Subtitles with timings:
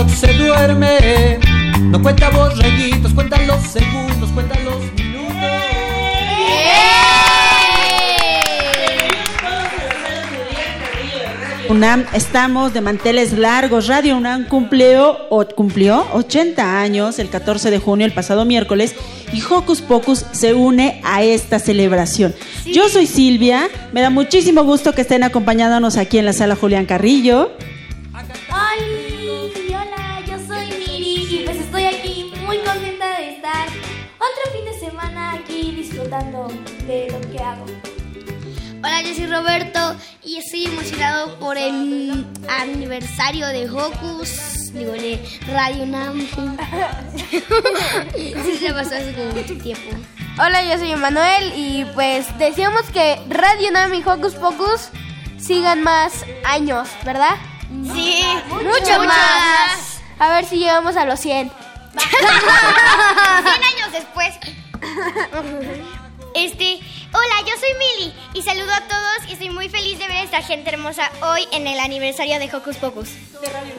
[0.00, 1.38] reloj se duerme.
[1.80, 5.10] No cuenta borreguitos, cuenta los segundos, cuenta los minutos.
[11.68, 13.86] UNAM, estamos de manteles largos.
[13.86, 18.94] Radio UNAM cumplió, o, cumplió 80 años el 14 de junio, el pasado miércoles,
[19.32, 22.34] y Hocus Pocus se une a esta celebración.
[22.66, 26.86] Yo soy Silvia, me da muchísimo gusto que estén acompañándonos aquí en la sala Julián
[26.86, 27.52] Carrillo.
[39.30, 46.20] Roberto y estoy emocionado por el aniversario de Hocus, digo, de Radio Nam.
[48.14, 49.96] sí, se pasó hace como mucho tiempo.
[50.38, 54.88] Hola, yo soy Emanuel y pues decíamos que Radio Nam y Hocus Pocus
[55.38, 57.36] sigan más años, ¿verdad?
[57.94, 60.02] Sí, mucho, más.
[60.18, 61.50] A ver si llegamos a los 100.
[61.92, 62.02] 100
[63.46, 64.34] años después.
[66.32, 66.80] Este,
[67.12, 70.22] hola, yo soy Mili y saludo a todos y estoy muy feliz de ver a
[70.22, 73.08] esta gente hermosa hoy en el aniversario de Hocus Pocus.
[73.40, 73.74] De Radio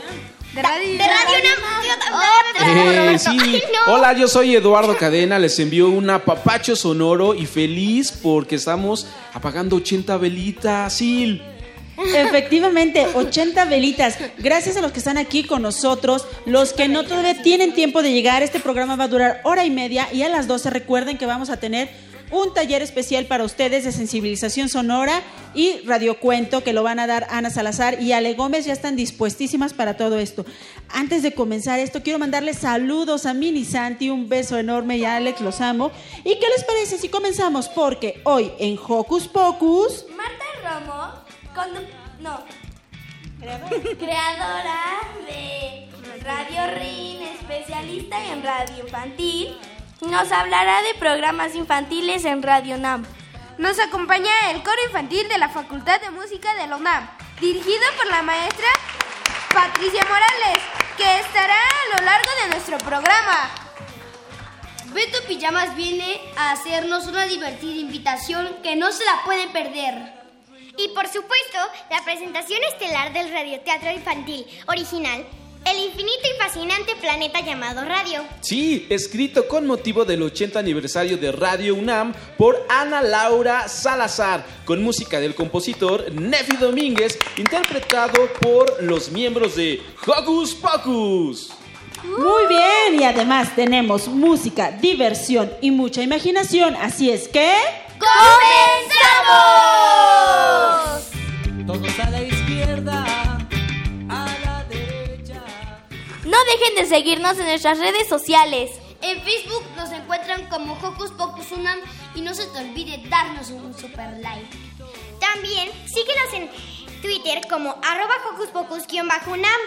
[0.53, 3.13] De Radio Nam.
[3.13, 3.63] Eh, sí.
[3.87, 5.39] Hola, yo soy Eduardo Cadena.
[5.39, 10.93] Les envío un apapacho sonoro y feliz porque estamos apagando 80 velitas.
[10.99, 11.41] Sil.
[11.97, 14.17] Efectivamente, 80 velitas.
[14.39, 18.11] Gracias a los que están aquí con nosotros, los que no todavía tienen tiempo de
[18.11, 21.25] llegar, este programa va a durar hora y media y a las 12 recuerden que
[21.25, 21.89] vamos a tener
[22.31, 25.21] un taller especial para ustedes de sensibilización sonora
[25.53, 29.73] y radiocuento que lo van a dar Ana Salazar y Ale Gómez ya están dispuestísimas
[29.73, 30.45] para todo esto.
[30.89, 35.17] Antes de comenzar esto, quiero mandarles saludos a Mini Santi, un beso enorme y a
[35.17, 35.91] Alex, los amo.
[36.23, 37.67] ¿Y qué les parece si comenzamos?
[37.69, 40.05] Porque hoy en Hocus Pocus...
[40.15, 41.13] Marta Romo,
[41.53, 41.87] condu-
[42.21, 42.43] no,
[43.97, 45.87] creadora de
[46.23, 49.57] Radio RIN, especialista en radio infantil,
[50.01, 53.05] nos hablará de programas infantiles en Radio NAM.
[53.57, 57.07] Nos acompaña el coro infantil de la Facultad de Música de la UNAM,
[57.39, 58.67] dirigido por la maestra
[59.53, 60.63] Patricia Morales,
[60.97, 63.51] que estará a lo largo de nuestro programa.
[64.87, 70.21] Beto Pijamas viene a hacernos una divertida invitación que no se la pueden perder.
[70.77, 75.25] Y por supuesto, la presentación estelar del radioteatro infantil original,
[75.63, 78.23] El infinito y fascinante planeta llamado radio.
[78.41, 84.83] Sí, escrito con motivo del 80 aniversario de Radio UNAM por Ana Laura Salazar, con
[84.83, 91.51] música del compositor Nefi Domínguez, interpretado por los miembros de Hocus Pocus.
[92.03, 97.53] Muy bien, y además tenemos música, diversión y mucha imaginación, así es que...
[97.99, 99.41] ¡Comenzamos!
[101.67, 101.81] Todos
[106.31, 108.71] No dejen de seguirnos en nuestras redes sociales.
[109.01, 111.77] En Facebook nos encuentran como Hocus Pocus Unam
[112.15, 114.47] y no se te olvide darnos un super like.
[115.19, 119.61] También síguenos en Twitter como arroba Hocus Pocus-Unam.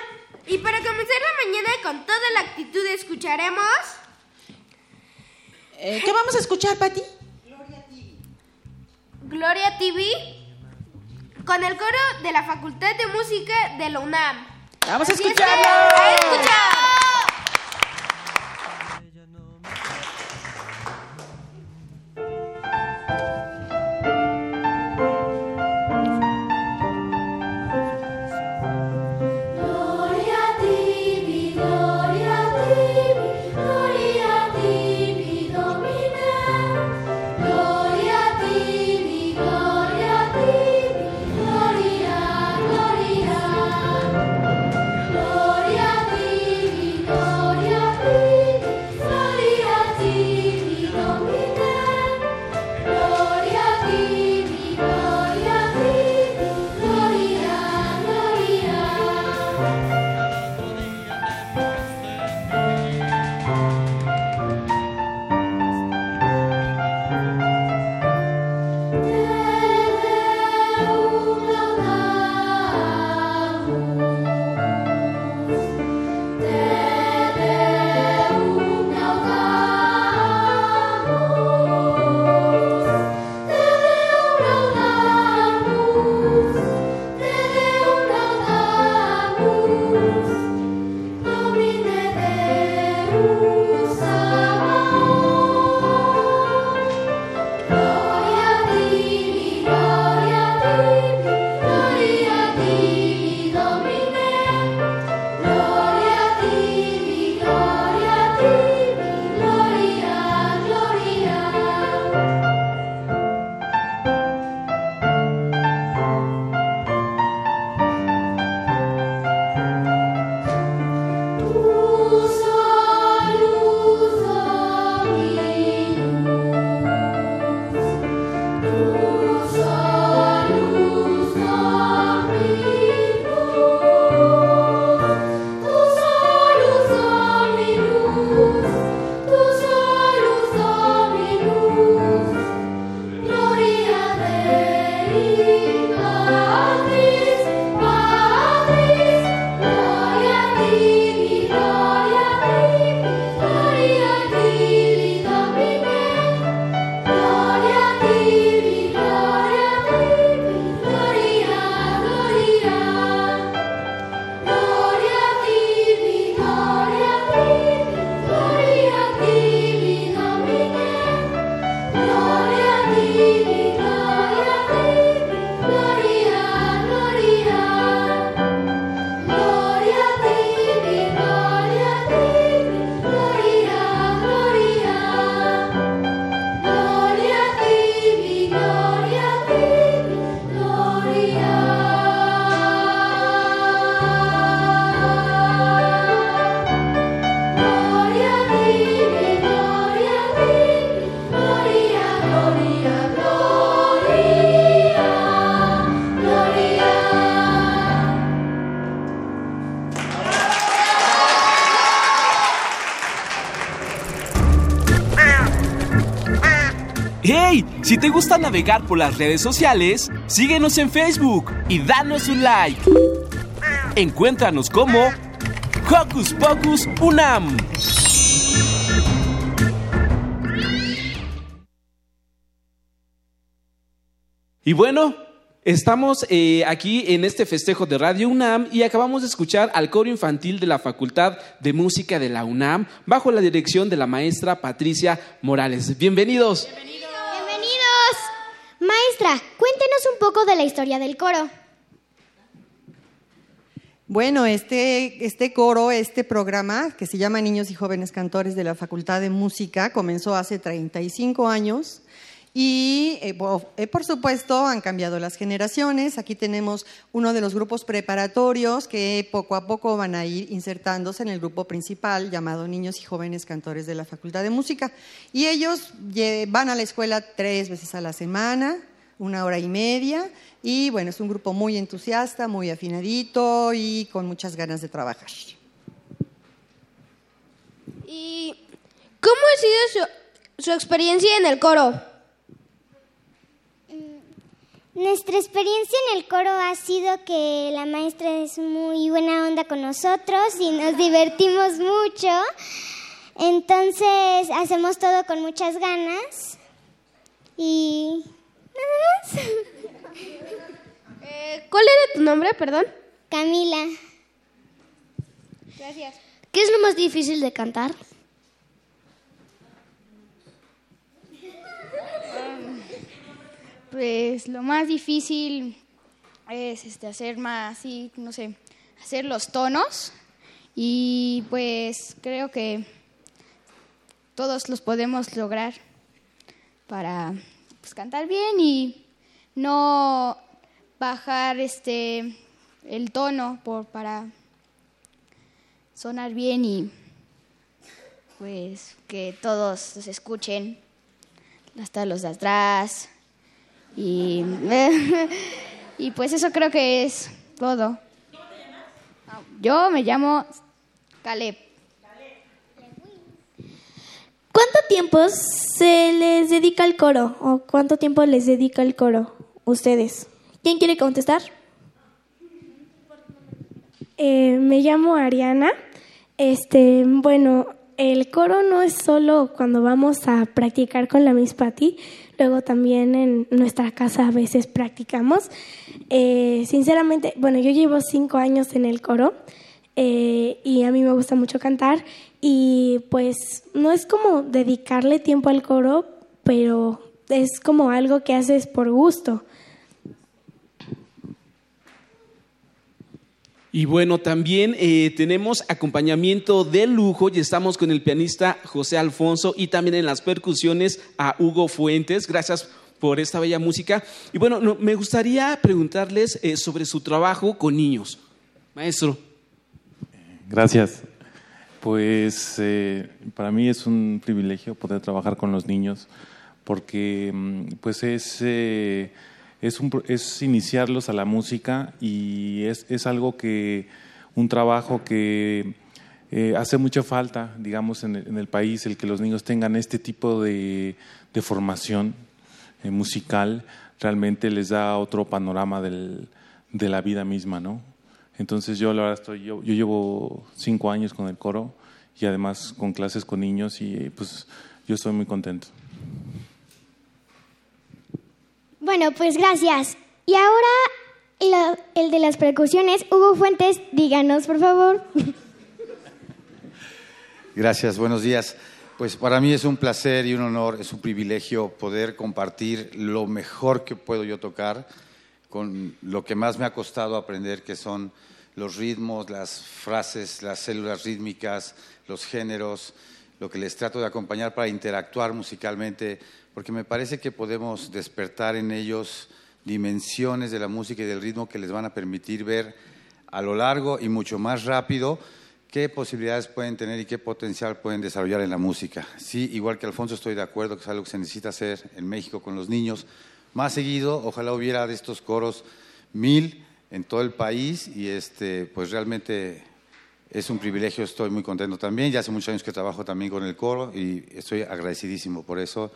[0.46, 3.62] Y para comenzar la mañana con toda la actitud escucharemos...
[5.76, 7.02] eh, ¿Qué vamos a escuchar, Pati?
[9.24, 10.02] Gloria TV
[11.44, 14.53] con el coro de la Facultad de Música de la UNAM.
[14.86, 15.64] Vamos a escucharlo.
[15.64, 17.03] a escuchar.
[218.54, 222.80] Navegar por las redes sociales, síguenos en Facebook y danos un like.
[223.96, 225.08] Encuéntranos como
[225.90, 227.56] Hocus Pocus Unam.
[234.64, 235.16] Y bueno,
[235.64, 240.08] estamos eh, aquí en este festejo de Radio UNAM y acabamos de escuchar al coro
[240.08, 244.60] infantil de la Facultad de Música de la UNAM bajo la dirección de la maestra
[244.60, 245.98] Patricia Morales.
[245.98, 246.68] Bienvenidos.
[246.68, 247.04] Bienvenidos.
[248.84, 250.04] Maestra, cuéntenos
[250.54, 251.48] la historia del coro.
[254.06, 258.74] Bueno, este, este coro, este programa que se llama Niños y Jóvenes Cantores de la
[258.74, 262.02] Facultad de Música comenzó hace 35 años
[262.56, 263.36] y eh,
[263.76, 266.18] eh, por supuesto han cambiado las generaciones.
[266.18, 271.24] Aquí tenemos uno de los grupos preparatorios que poco a poco van a ir insertándose
[271.24, 274.92] en el grupo principal llamado Niños y Jóvenes Cantores de la Facultad de Música.
[275.32, 275.94] Y ellos
[276.48, 278.76] van a la escuela tres veces a la semana,
[279.24, 280.30] una hora y media.
[280.62, 285.28] Y bueno, es un grupo muy entusiasta, muy afinadito y con muchas ganas de trabajar.
[288.06, 288.54] ¿Y
[289.20, 290.06] cómo ha sido
[290.56, 292.00] su, su experiencia en el coro?
[294.94, 299.82] Nuestra experiencia en el coro ha sido que la maestra es muy buena onda con
[299.82, 302.28] nosotros y nos divertimos mucho.
[303.36, 306.58] Entonces hacemos todo con muchas ganas
[307.56, 308.24] y.
[311.26, 312.84] Eh, ¿Cuál era tu nombre, perdón?
[313.30, 313.86] Camila.
[315.78, 316.14] Gracias.
[316.52, 317.94] ¿Qué es lo más difícil de cantar?
[323.90, 325.76] Pues lo más difícil
[326.50, 328.54] es este, hacer más, sí, no sé,
[329.02, 330.12] hacer los tonos
[330.74, 332.84] y pues creo que
[334.34, 335.74] todos los podemos lograr
[336.86, 337.34] para
[337.84, 339.04] pues, cantar bien y
[339.54, 340.38] no
[340.98, 342.34] bajar este
[342.88, 344.24] el tono por, para
[345.92, 346.90] sonar bien y
[348.38, 350.78] pues que todos los escuchen
[351.78, 353.10] hasta los de atrás
[353.94, 354.42] y,
[355.98, 357.98] y pues eso creo que es todo.
[359.60, 360.46] Yo me llamo
[361.22, 361.63] Caleb.
[364.54, 367.34] ¿Cuánto tiempo se les dedica al coro?
[367.40, 369.34] ¿O cuánto tiempo les dedica el coro?
[369.64, 370.28] Ustedes.
[370.62, 371.42] ¿Quién quiere contestar?
[374.16, 375.72] Eh, me llamo Ariana.
[376.38, 381.96] Este, bueno, el coro no es solo cuando vamos a practicar con la Miss Patty,
[382.38, 385.50] luego también en nuestra casa a veces practicamos.
[386.10, 389.34] Eh, sinceramente, bueno, yo llevo cinco años en el coro
[389.96, 392.04] eh, y a mí me gusta mucho cantar
[392.46, 396.04] y pues no es como dedicarle tiempo al coro,
[396.42, 399.42] pero es como algo que haces por gusto.
[403.72, 409.54] Y bueno, también eh, tenemos acompañamiento de lujo y estamos con el pianista José Alfonso
[409.56, 412.26] y también en las percusiones a Hugo Fuentes.
[412.26, 414.04] Gracias por esta bella música.
[414.34, 418.18] Y bueno, no, me gustaría preguntarles eh, sobre su trabajo con niños.
[418.74, 419.16] Maestro.
[420.46, 421.04] Gracias.
[421.84, 426.08] Pues eh, para mí es un privilegio poder trabajar con los niños
[426.64, 429.12] porque mm, pues es, eh,
[429.60, 433.86] es, un es iniciarlos a la música y es, es algo que,
[434.34, 435.74] un trabajo que
[436.30, 439.76] eh, hace mucha falta, digamos, en el, en el país, el que los niños tengan
[439.76, 440.96] este tipo de,
[441.34, 442.14] de formación
[442.82, 443.62] eh, musical,
[444.00, 446.28] realmente les da otro panorama del-
[446.72, 447.82] de la vida misma, ¿no?
[448.38, 451.72] Entonces yo la verdad estoy, yo, yo llevo cinco años con el coro
[452.20, 454.46] y además con clases con niños y pues
[454.88, 455.68] yo estoy muy contento.
[458.80, 459.96] Bueno, pues gracias.
[460.26, 460.74] Y ahora
[461.40, 465.02] lo- el de las percusiones, Hugo Fuentes, díganos, por favor.
[467.56, 468.56] Gracias, buenos días.
[468.98, 473.26] Pues para mí es un placer y un honor, es un privilegio poder compartir lo
[473.26, 474.86] mejor que puedo yo tocar
[475.54, 478.10] con lo que más me ha costado aprender, que son
[478.56, 481.76] los ritmos, las frases, las células rítmicas,
[482.08, 482.92] los géneros,
[483.38, 486.18] lo que les trato de acompañar para interactuar musicalmente,
[486.54, 489.28] porque me parece que podemos despertar en ellos
[489.64, 492.74] dimensiones de la música y del ritmo que les van a permitir ver
[493.28, 495.20] a lo largo y mucho más rápido
[495.70, 499.06] qué posibilidades pueden tener y qué potencial pueden desarrollar en la música.
[499.18, 502.08] Sí, igual que Alfonso estoy de acuerdo que es algo que se necesita hacer en
[502.08, 503.06] México con los niños.
[503.54, 505.64] Más seguido, ojalá hubiera de estos coros
[506.12, 509.62] mil en todo el país y este, pues realmente
[510.30, 512.10] es un privilegio, estoy muy contento también.
[512.10, 515.92] Ya hace muchos años que trabajo también con el coro y estoy agradecidísimo por eso.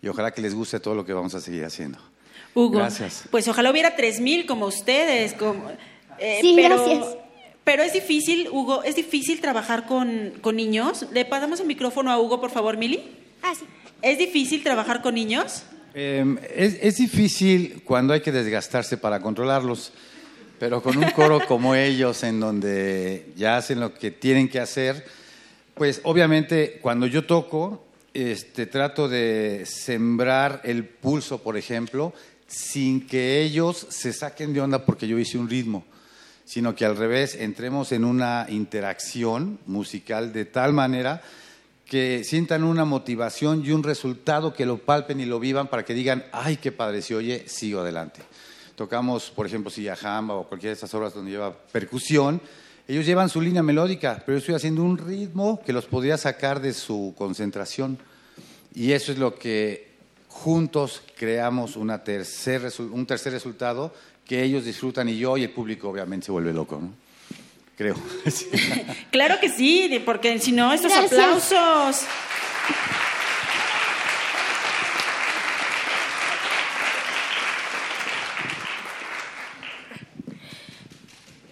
[0.00, 1.98] y ojalá que les guste todo lo que vamos a seguir haciendo.
[2.54, 2.78] Hugo.
[2.78, 3.24] Gracias.
[3.30, 5.32] Pues ojalá hubiera 3000 como ustedes.
[5.32, 5.70] Como,
[6.18, 7.16] eh, Sí, pero, gracias.
[7.64, 11.06] Pero es difícil, Hugo, es difícil trabajar con, con niños.
[11.12, 13.16] Le pasamos el micrófono a Hugo, por favor, Mili.
[13.42, 13.64] Ah, sí.
[14.02, 15.64] ¿Es difícil trabajar con niños?
[15.94, 19.92] Eh, es, es difícil cuando hay que desgastarse para controlarlos,
[20.58, 25.04] pero con un coro como ellos, en donde ya hacen lo que tienen que hacer,
[25.74, 32.12] pues obviamente cuando yo toco, este, trato de sembrar el pulso, por ejemplo,
[32.46, 35.84] sin que ellos se saquen de onda porque yo hice un ritmo,
[36.44, 41.22] sino que al revés, entremos en una interacción musical de tal manera
[41.88, 45.94] que sientan una motivación y un resultado que lo palpen y lo vivan para que
[45.94, 48.20] digan, ay, qué padre, si oye, sigo adelante.
[48.76, 52.40] Tocamos, por ejemplo, si Jamba o cualquiera de estas obras donde lleva percusión,
[52.86, 56.60] ellos llevan su línea melódica, pero yo estoy haciendo un ritmo que los podría sacar
[56.60, 57.98] de su concentración.
[58.74, 59.88] Y eso es lo que
[60.28, 63.92] juntos creamos tercer un tercer resultado
[64.26, 66.80] que ellos disfrutan y yo y el público obviamente se vuelve loco.
[67.78, 67.94] Creo.
[68.30, 68.46] Sí.
[69.10, 71.12] Claro que sí, porque si no, estos Gracias.
[71.12, 72.06] aplausos.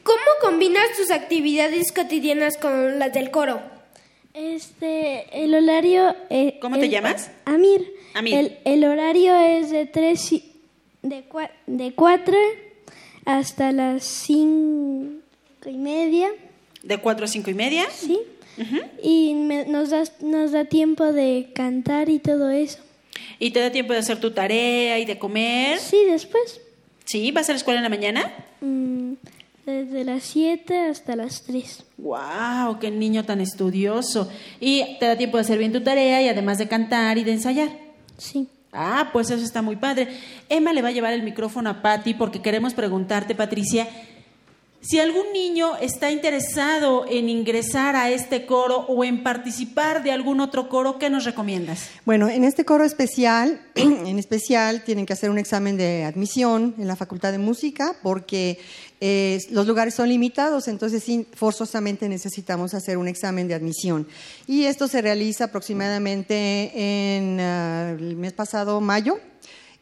[0.03, 3.61] ¿Cómo combinas tus actividades cotidianas con las del coro?
[4.35, 6.15] Este, el horario...
[6.31, 7.31] eh, ¿Cómo te llamas?
[7.45, 7.93] Amir.
[8.15, 8.35] Amir.
[8.35, 10.53] El, el horario es de tres y-
[11.03, 12.37] de, cua- de cuatro
[13.25, 15.16] hasta las cinco
[15.65, 16.29] y media,
[16.83, 17.85] De 4 a 5 y media.
[17.91, 18.19] ¿sí?
[19.03, 22.79] Y me- nos, da, nos da tiempo de cantar y todo eso.
[23.39, 25.79] Y te da tiempo de hacer tu tarea y de comer.
[25.79, 26.61] Sí, después.
[27.05, 27.31] ¿Sí?
[27.33, 28.33] ¿Vas a la escuela en la mañana?
[28.61, 29.13] mm,
[29.67, 31.85] desde las 7 hasta las 3.
[31.99, 32.79] ¡Wow!
[32.81, 34.31] ¡Qué niño tan estudioso!
[34.61, 37.33] Y te da tiempo de hacer bien tu tarea y además de cantar y de
[37.33, 37.69] ensayar.
[38.17, 38.49] Sí.
[38.73, 40.09] Ah, pues eso está muy padre.
[40.49, 43.89] Emma le va a llevar el micrófono a Patty porque queremos preguntarte, Patricia,
[44.87, 50.41] si algún niño está interesado en ingresar a este coro o en participar de algún
[50.41, 51.89] otro coro, ¿qué nos recomiendas?
[52.05, 56.87] Bueno, en este coro especial, en especial, tienen que hacer un examen de admisión en
[56.87, 58.61] la Facultad de Música porque
[59.01, 64.07] eh, los lugares son limitados, entonces forzosamente necesitamos hacer un examen de admisión.
[64.47, 69.19] Y esto se realiza aproximadamente en ah, el mes pasado, mayo,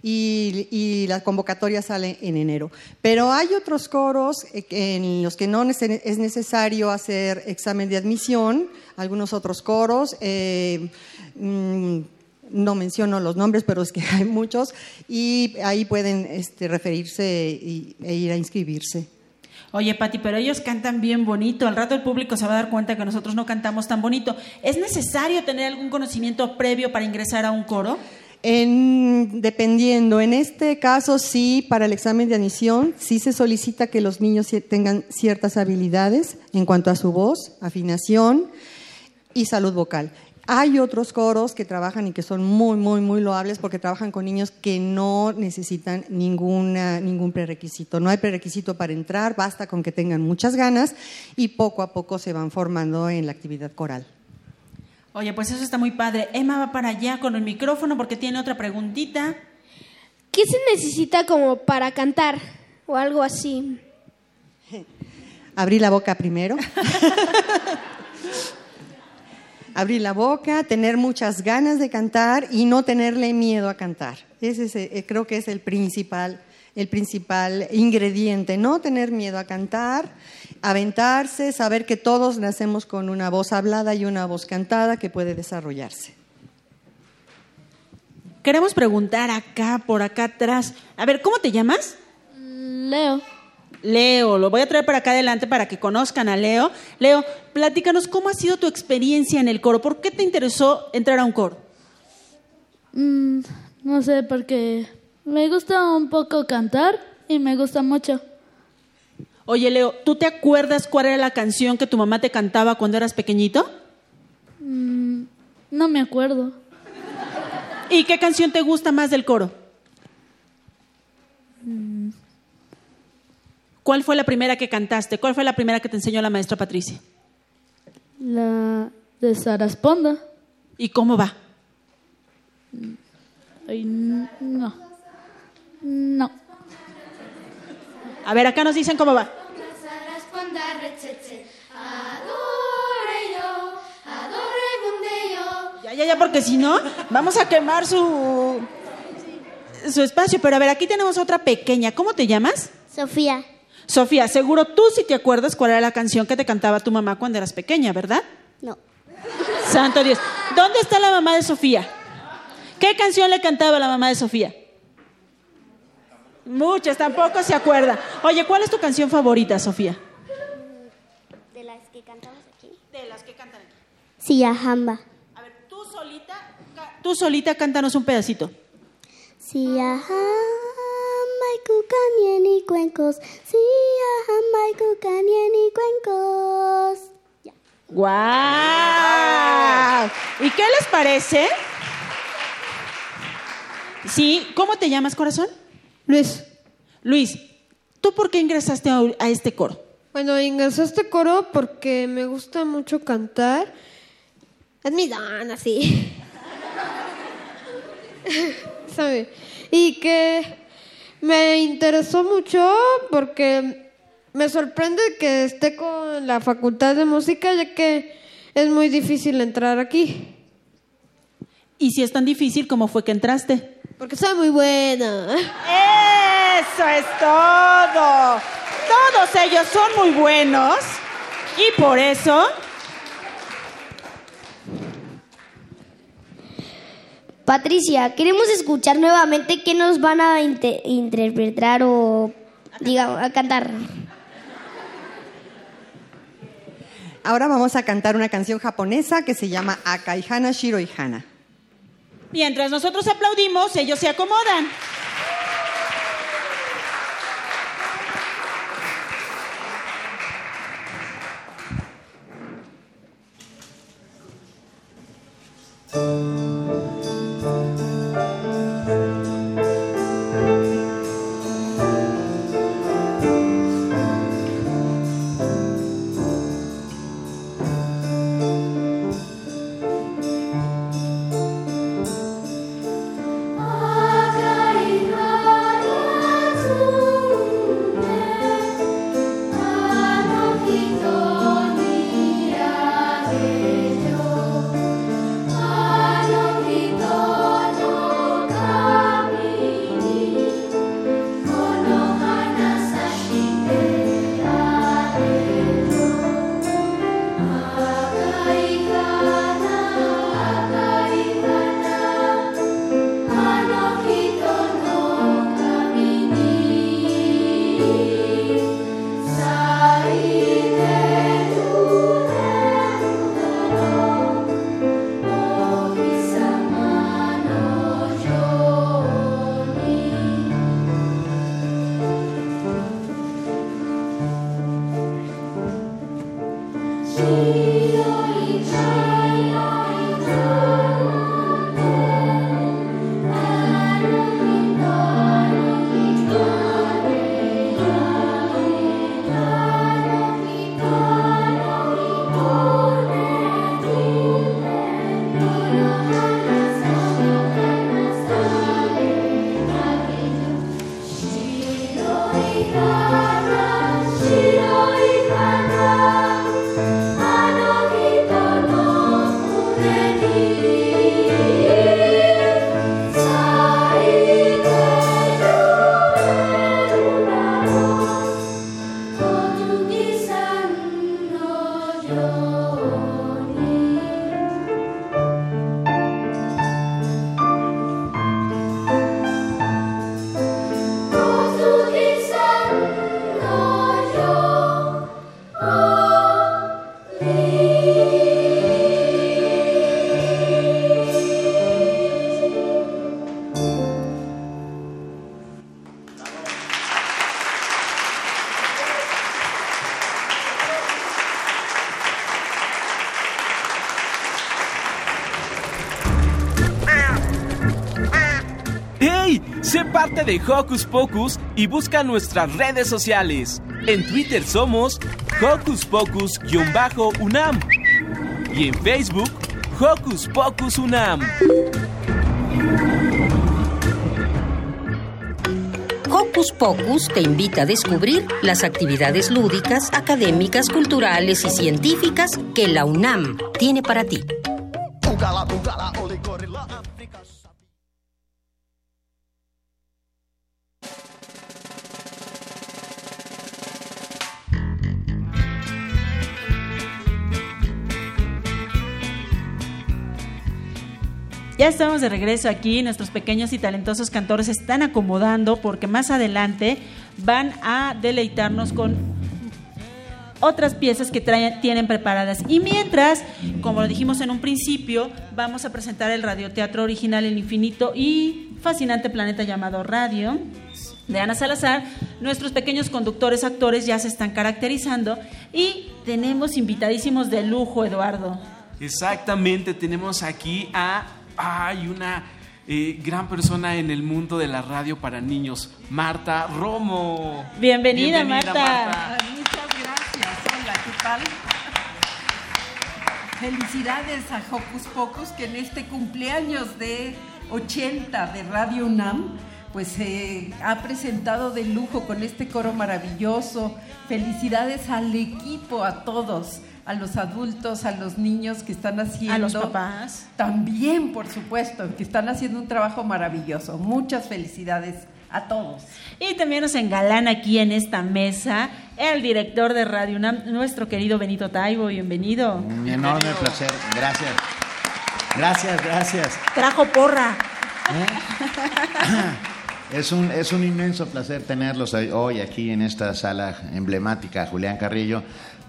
[0.07, 2.71] y, y la convocatoria sale en enero.
[3.01, 8.69] Pero hay otros coros eh, en los que no es necesario hacer examen de admisión,
[8.99, 10.17] algunos otros coros.
[10.21, 10.91] eh,
[11.37, 12.01] mm,
[12.51, 14.75] no menciono los nombres, pero es que hay muchos,
[15.09, 19.09] y ahí pueden este, referirse y- e ir a inscribirse.
[19.73, 21.67] Oye, Pati, pero ellos cantan bien bonito.
[21.67, 24.37] Al rato el público se va a dar cuenta que nosotros no cantamos tan bonito.
[24.63, 27.99] ¿Es necesario tener algún conocimiento previo para ingresar a un coro?
[28.47, 34.03] En- dependiendo, en este caso sí, para el examen de admisión, sí se solicita que
[34.03, 38.49] los niños tengan ciertas habilidades en cuanto a su voz, afinación
[39.33, 40.13] y salud vocal.
[40.47, 44.27] Hay otros coros que trabajan y que son muy, muy, muy loables porque trabajan con
[44.27, 47.99] niños que no necesitan ninguna, ningún prerequisito.
[47.99, 50.95] No hay prerequisito para entrar, basta con que tengan muchas ganas
[51.35, 54.07] y poco a poco se van formando en la actividad coral.
[55.17, 56.29] Oye, pues eso está muy padre.
[56.33, 59.37] Emma va para allá con el micrófono porque tiene otra preguntita.
[60.33, 62.41] ¿Qué se necesita como para cantar
[62.85, 63.79] o algo así?
[65.55, 66.57] Abrir la boca primero.
[69.75, 74.19] Abrir la boca, tener muchas ganas de cantar y no tenerle miedo a cantar.
[74.41, 76.43] Ese es, eh, creo que es el principal,
[76.75, 78.57] el principal ingrediente.
[78.57, 80.11] No tener miedo a cantar,
[80.65, 85.35] aventarse, saber que todos nacemos con una voz hablada y una voz cantada que puede
[85.35, 86.15] desarrollarse.
[88.43, 90.73] Queremos preguntar acá, por acá atrás.
[90.97, 91.97] A ver, ¿cómo te llamas?
[92.39, 93.21] Leo.
[93.83, 96.71] Leo, lo voy a traer para acá adelante para que conozcan a Leo.
[96.99, 99.83] Leo, platícanos cómo ha sido tu experiencia en el coro.
[99.83, 101.59] ¿Por qué te interesó entrar a un coro?
[102.93, 103.41] Mm,
[103.83, 104.89] no sé, porque
[105.27, 108.23] me gusta un poco cantar y me gusta mucho.
[109.47, 112.97] Oye, Leo, ¿tú te acuerdas cuál era la canción que tu mamá te cantaba cuando
[112.97, 113.71] eras pequeñito?
[114.61, 115.25] Mm,
[115.71, 116.53] no me acuerdo.
[117.91, 119.51] ¿Y qué canción te gusta más del coro?
[121.63, 122.11] Mm,
[123.83, 125.19] ¿Cuál fue la primera que cantaste?
[125.19, 126.99] ¿Cuál fue la primera que te enseñó la maestra Patricia?
[128.21, 128.89] la
[129.21, 130.17] de Sarasponda.
[130.79, 131.35] ¿Y cómo va?
[133.69, 134.75] Ay, n- no.
[135.83, 136.31] No.
[138.27, 139.31] A ver, acá nos dicen cómo va.
[145.83, 148.61] Ya, ya, ya, porque si no, vamos a quemar su
[149.91, 150.39] su espacio.
[150.41, 151.93] Pero a ver, aquí tenemos otra pequeña.
[151.93, 152.71] ¿Cómo te llamas?
[152.95, 153.45] Sofía.
[153.87, 157.17] Sofía, seguro tú sí te acuerdas cuál era la canción que te cantaba tu mamá
[157.17, 158.23] cuando eras pequeña, ¿verdad?
[158.63, 158.79] No.
[159.71, 160.19] Santo Dios.
[160.57, 161.87] ¿Dónde está la mamá de Sofía?
[162.79, 164.55] ¿Qué canción le cantaba la mamá de Sofía?
[166.45, 167.99] Muchas, tampoco se acuerda.
[168.23, 169.99] Oye, ¿cuál es tu canción favorita, Sofía?
[171.55, 172.79] De las que cantamos aquí.
[172.93, 173.73] De las que cantan aquí.
[174.19, 175.01] Siyahamba.
[177.03, 178.51] Tú solita cántanos un pedacito.
[179.39, 180.05] Siyahamba
[181.55, 183.17] y cuencos.
[183.45, 184.75] Siyahamba y
[185.75, 186.99] cuencos.
[187.89, 188.15] ¡Guau!
[190.41, 191.49] ¿Y qué les parece?
[194.09, 195.49] Sí, ¿cómo te llamas, corazón?
[196.07, 196.45] Luis.
[197.03, 197.39] Luis,
[198.01, 199.83] ¿tú por qué ingresaste a, este coro?
[200.13, 203.73] Bueno, ingresé a este coro porque me gusta mucho cantar.
[204.83, 206.13] Es mi don, así.
[208.95, 209.29] ¿Sabe?
[209.71, 210.43] Y que
[211.21, 212.75] me interesó mucho
[213.11, 213.91] porque
[214.33, 218.19] me sorprende que esté con la facultad de música, ya que
[218.55, 220.29] es muy difícil entrar aquí.
[221.79, 223.74] ¿Y si es tan difícil, cómo fue que entraste?
[224.05, 225.35] Porque soy muy buena.
[225.35, 228.39] Eso es todo.
[228.87, 230.77] Todos ellos son muy buenos
[231.57, 232.45] y por eso
[237.47, 242.31] Patricia, queremos escuchar nuevamente qué nos van a inte- interpretar o,
[242.81, 243.71] digamos, a cantar.
[247.23, 251.25] Ahora vamos a cantar una canción japonesa que se llama Akaihana Shiroihana.
[252.35, 254.69] Mientras nosotros aplaudimos, ellos se acomodan.
[420.25, 423.61] De Hocus Pocus y busca nuestras redes sociales.
[423.87, 424.99] En Twitter somos
[425.43, 427.61] Hocus Pocus-UNAM
[428.55, 429.31] y en Facebook
[429.79, 431.21] Hocus Pocus UNAM.
[436.11, 442.87] Hocus Pocus te invita a descubrir las actividades lúdicas, académicas, culturales y científicas que la
[442.87, 444.25] UNAM tiene para ti.
[461.65, 466.11] Ya estamos de regreso aquí, nuestros pequeños y talentosos cantores se están acomodando porque más
[466.11, 466.77] adelante
[467.17, 468.95] van a deleitarnos con
[470.41, 472.41] otras piezas que tienen preparadas.
[472.49, 473.25] Y mientras,
[473.63, 478.51] como lo dijimos en un principio, vamos a presentar el radioteatro original El Infinito y
[478.61, 480.39] fascinante planeta llamado Radio
[481.09, 481.85] de Ana Salazar.
[482.21, 485.19] Nuestros pequeños conductores, actores ya se están caracterizando
[485.51, 488.39] y tenemos invitadísimos de lujo, Eduardo.
[488.81, 492.25] Exactamente, tenemos aquí a hay una
[492.67, 497.45] eh, gran persona en el mundo de la radio para niños, Marta Romo.
[497.59, 499.19] Bienvenida, Marta.
[499.37, 500.39] Muchas gracias.
[500.63, 501.21] Hola, ¿qué tal?
[503.41, 507.15] Felicidades a Hocus Pocus que en este cumpleaños de
[507.51, 509.37] 80 de Radio UNAM
[509.75, 513.77] pues se ha presentado de lujo con este coro maravilloso.
[514.09, 519.35] Felicidades al equipo, a todos, a los adultos, a los niños que están haciendo.
[519.35, 520.27] A los papás.
[520.37, 523.79] También, por supuesto, que están haciendo un trabajo maravilloso.
[523.79, 525.83] Muchas felicidades a todos.
[526.21, 531.19] Y también nos engalana aquí en esta mesa el director de Radio UNAM, nuestro querido
[531.19, 531.87] Benito Taibo.
[531.87, 532.57] Bienvenido.
[532.57, 533.71] Un enorme placer.
[533.97, 534.31] Gracias.
[535.37, 536.39] Gracias, gracias.
[536.55, 537.37] Trajo porra.
[539.93, 545.23] Es un, es un inmenso placer tenerlos hoy aquí en esta sala emblemática, Julián Carrillo,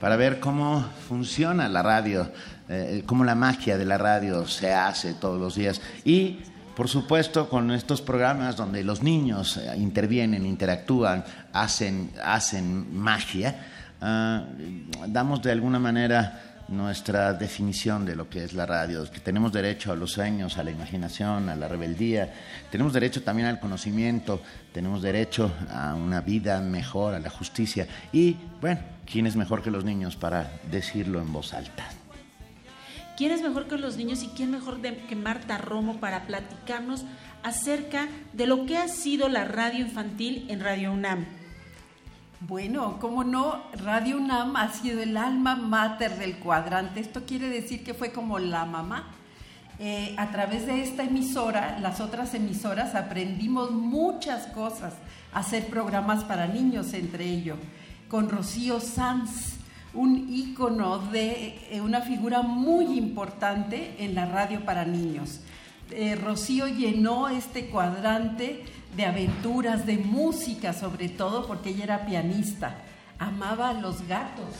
[0.05, 2.29] para ver cómo funciona la radio,
[2.69, 5.81] eh, cómo la magia de la radio se hace todos los días.
[6.03, 6.41] Y,
[6.75, 13.65] por supuesto, con estos programas donde los niños eh, intervienen, interactúan, hacen, hacen magia,
[13.99, 14.43] ah,
[15.07, 19.91] damos de alguna manera nuestra definición de lo que es la radio, que tenemos derecho
[19.91, 22.33] a los sueños, a la imaginación, a la rebeldía,
[22.71, 24.41] tenemos derecho también al conocimiento,
[24.73, 29.71] tenemos derecho a una vida mejor, a la justicia y, bueno, ¿quién es mejor que
[29.71, 31.87] los niños para decirlo en voz alta?
[33.17, 37.05] ¿Quién es mejor que los niños y quién mejor que Marta Romo para platicarnos
[37.43, 41.44] acerca de lo que ha sido la radio infantil en Radio UNAM?
[42.47, 46.99] Bueno, cómo no, Radio UNAM ha sido el alma mater del cuadrante.
[46.99, 49.07] Esto quiere decir que fue como la mamá.
[49.79, 54.93] Eh, a través de esta emisora, las otras emisoras, aprendimos muchas cosas,
[55.33, 57.57] hacer programas para niños entre ellos,
[58.09, 59.55] con Rocío Sanz,
[59.95, 65.39] un ícono de eh, una figura muy importante en la radio para niños.
[65.89, 72.77] Eh, Rocío llenó este cuadrante de aventuras, de música sobre todo, porque ella era pianista,
[73.19, 74.53] amaba a los gatos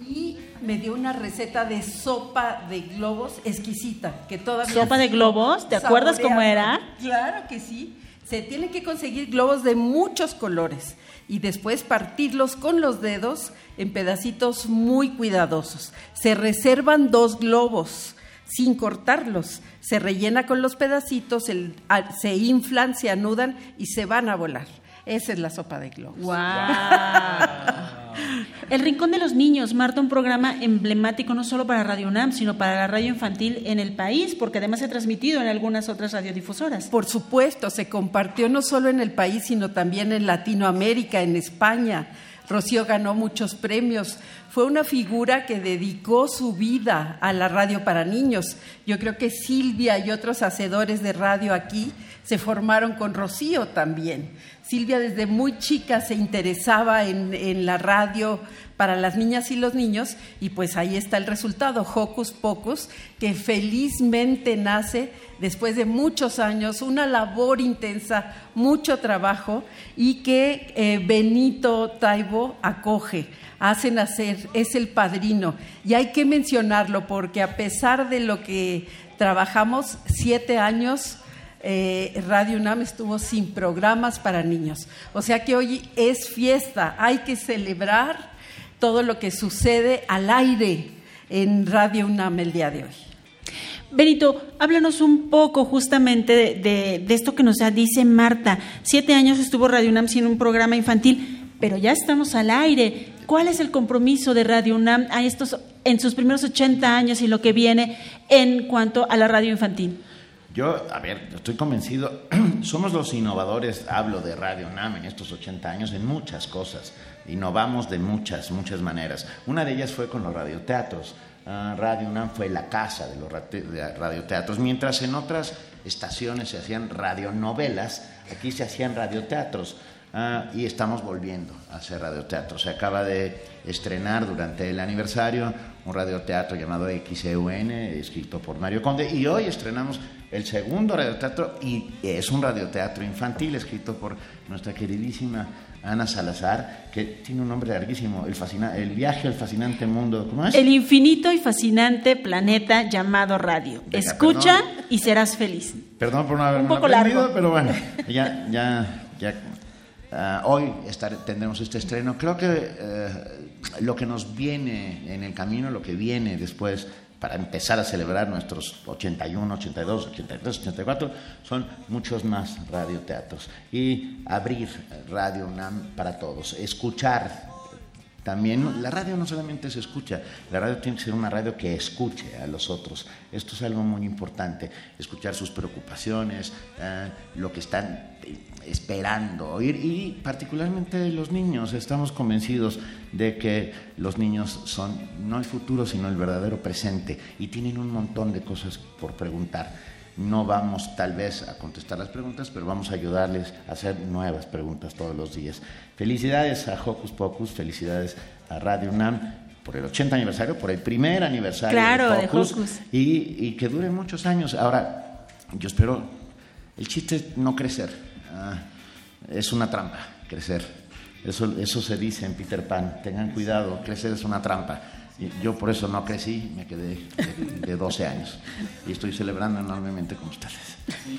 [0.00, 4.74] y me dio una receta de sopa de globos exquisita, que todavía...
[4.74, 5.68] ¿Sopa de globos?
[5.68, 6.80] ¿Te acuerdas cómo era?
[7.00, 7.96] Claro que sí.
[8.26, 10.96] Se tienen que conseguir globos de muchos colores
[11.28, 15.92] y después partirlos con los dedos en pedacitos muy cuidadosos.
[16.14, 18.16] Se reservan dos globos
[18.46, 19.60] sin cortarlos.
[19.80, 24.36] Se rellena con los pedacitos, el- a- se inflan, se anudan y se van a
[24.36, 24.66] volar.
[25.06, 26.24] Esa es la sopa de globos.
[28.70, 32.56] El Rincón de los Niños, Marta, un programa emblemático no solo para Radio UNAM, sino
[32.56, 36.12] para la radio infantil en el país, porque además se ha transmitido en algunas otras
[36.12, 36.86] radiodifusoras.
[36.86, 42.06] Por supuesto, se compartió no solo en el país, sino también en Latinoamérica, en España.
[42.48, 44.18] Rocío ganó muchos premios.
[44.54, 48.56] Fue una figura que dedicó su vida a la radio para niños.
[48.86, 54.30] Yo creo que Silvia y otros hacedores de radio aquí se formaron con Rocío también.
[54.62, 58.38] Silvia desde muy chica se interesaba en, la radio
[58.76, 62.88] para las niñas y los niños y pues ahí está el resultado, Hocus Pocus,
[63.18, 69.64] que felizmente nace después de muchos años, una labor intensa, mucho trabajo
[69.96, 73.26] y que eh, Benito Taibo acoge,
[73.58, 75.54] hace nacer, es el padrino.
[75.84, 78.86] Y hay que mencionarlo porque a pesar de lo que
[79.18, 81.18] trabajamos siete años,
[81.66, 84.86] eh, Radio UNAM estuvo sin programas para niños.
[85.12, 88.32] O sea que hoy es fiesta, hay que celebrar
[88.78, 90.88] todo lo que sucede al aire
[91.30, 92.90] en Radio UNAM el día de hoy.
[93.90, 98.58] Benito, háblanos un poco justamente de, de- de esto que nos dice Marta.
[98.82, 103.12] Siete años estuvo Radio UNAM sin un programa infantil, pero ya estamos al aire.
[103.26, 107.26] ¿Cuál es el compromiso de Radio UNAM a estos, en sus primeros 80 años y
[107.26, 110.00] lo que viene en cuanto a la radio infantil?
[110.54, 112.28] Yo, a ver, estoy convencido,
[112.62, 116.92] somos los innovadores, hablo de Radio UNAM en estos 80 años, en muchas cosas.
[117.26, 119.26] Innovamos de muchas, muchas maneras.
[119.46, 121.16] Una de ellas fue con los radioteatros.
[121.44, 126.88] Ah, Radio UNAM fue la casa de los radioteatros, mientras en otras estaciones se hacían
[126.88, 129.76] radionovelas, aquí se hacían radioteatros.
[130.16, 132.56] Ah, y estamos volviendo a hacer radioteatro.
[132.56, 135.52] Se acaba de estrenar durante el aniversario
[135.84, 139.98] un radioteatro llamado XEUN, escrito por Mario Conde, y hoy estrenamos
[140.30, 144.16] el segundo radioteatro y es un radioteatro infantil escrito por
[144.48, 145.48] nuestra queridísima
[145.82, 150.46] Ana Salazar, que tiene un nombre larguísimo, el, fascina- el viaje al fascinante mundo, ¿cómo
[150.46, 150.54] es?
[150.54, 153.82] El infinito y fascinante planeta llamado radio.
[153.90, 155.74] Escucha y serás feliz.
[155.98, 157.34] Perdón por no haberme poco aprendido, largo.
[157.34, 157.72] pero bueno,
[158.08, 159.34] ya, ya, ya.
[160.14, 160.72] Ah, hoy
[161.26, 162.16] tendremos este estreno.
[162.16, 163.10] Creo que eh,
[163.80, 166.86] lo que nos viene en el camino, lo que viene después
[167.18, 171.10] para empezar a celebrar nuestros 81, 82, 83, 84,
[171.42, 173.48] son muchos más radioteatros.
[173.72, 174.68] Y abrir
[175.08, 177.54] Radio UNAM para todos, escuchar
[178.24, 181.74] también la radio no solamente se escucha, la radio tiene que ser una radio que
[181.74, 183.06] escuche a los otros.
[183.30, 189.76] Esto es algo muy importante, escuchar sus preocupaciones, eh, lo que están eh, esperando oír
[189.76, 191.72] y particularmente los niños.
[191.72, 192.78] Estamos convencidos
[193.12, 197.90] de que los niños son no el futuro, sino el verdadero presente y tienen un
[197.90, 199.72] montón de cosas por preguntar.
[200.16, 204.46] No vamos tal vez a contestar las preguntas, pero vamos a ayudarles a hacer nuevas
[204.46, 205.60] preguntas todos los días.
[205.96, 208.16] Felicidades a Hocus Pocus, felicidades
[208.48, 212.52] a Radio UNAM por el 80 aniversario, por el primer aniversario Claro, de de Hocus,
[212.52, 212.80] Hocus.
[212.92, 214.54] Y, y que dure muchos años.
[214.54, 215.26] Ahora,
[215.58, 216.02] yo espero,
[216.76, 217.90] el chiste es no crecer,
[218.34, 218.58] Ah,
[219.28, 220.66] es una trampa, crecer.
[221.24, 224.80] Eso, eso se dice en Peter Pan, tengan cuidado, crecer es una trampa.
[225.42, 228.36] Yo por eso no crecí, me quedé de, de 12 años
[228.86, 230.54] y estoy celebrando enormemente con ustedes.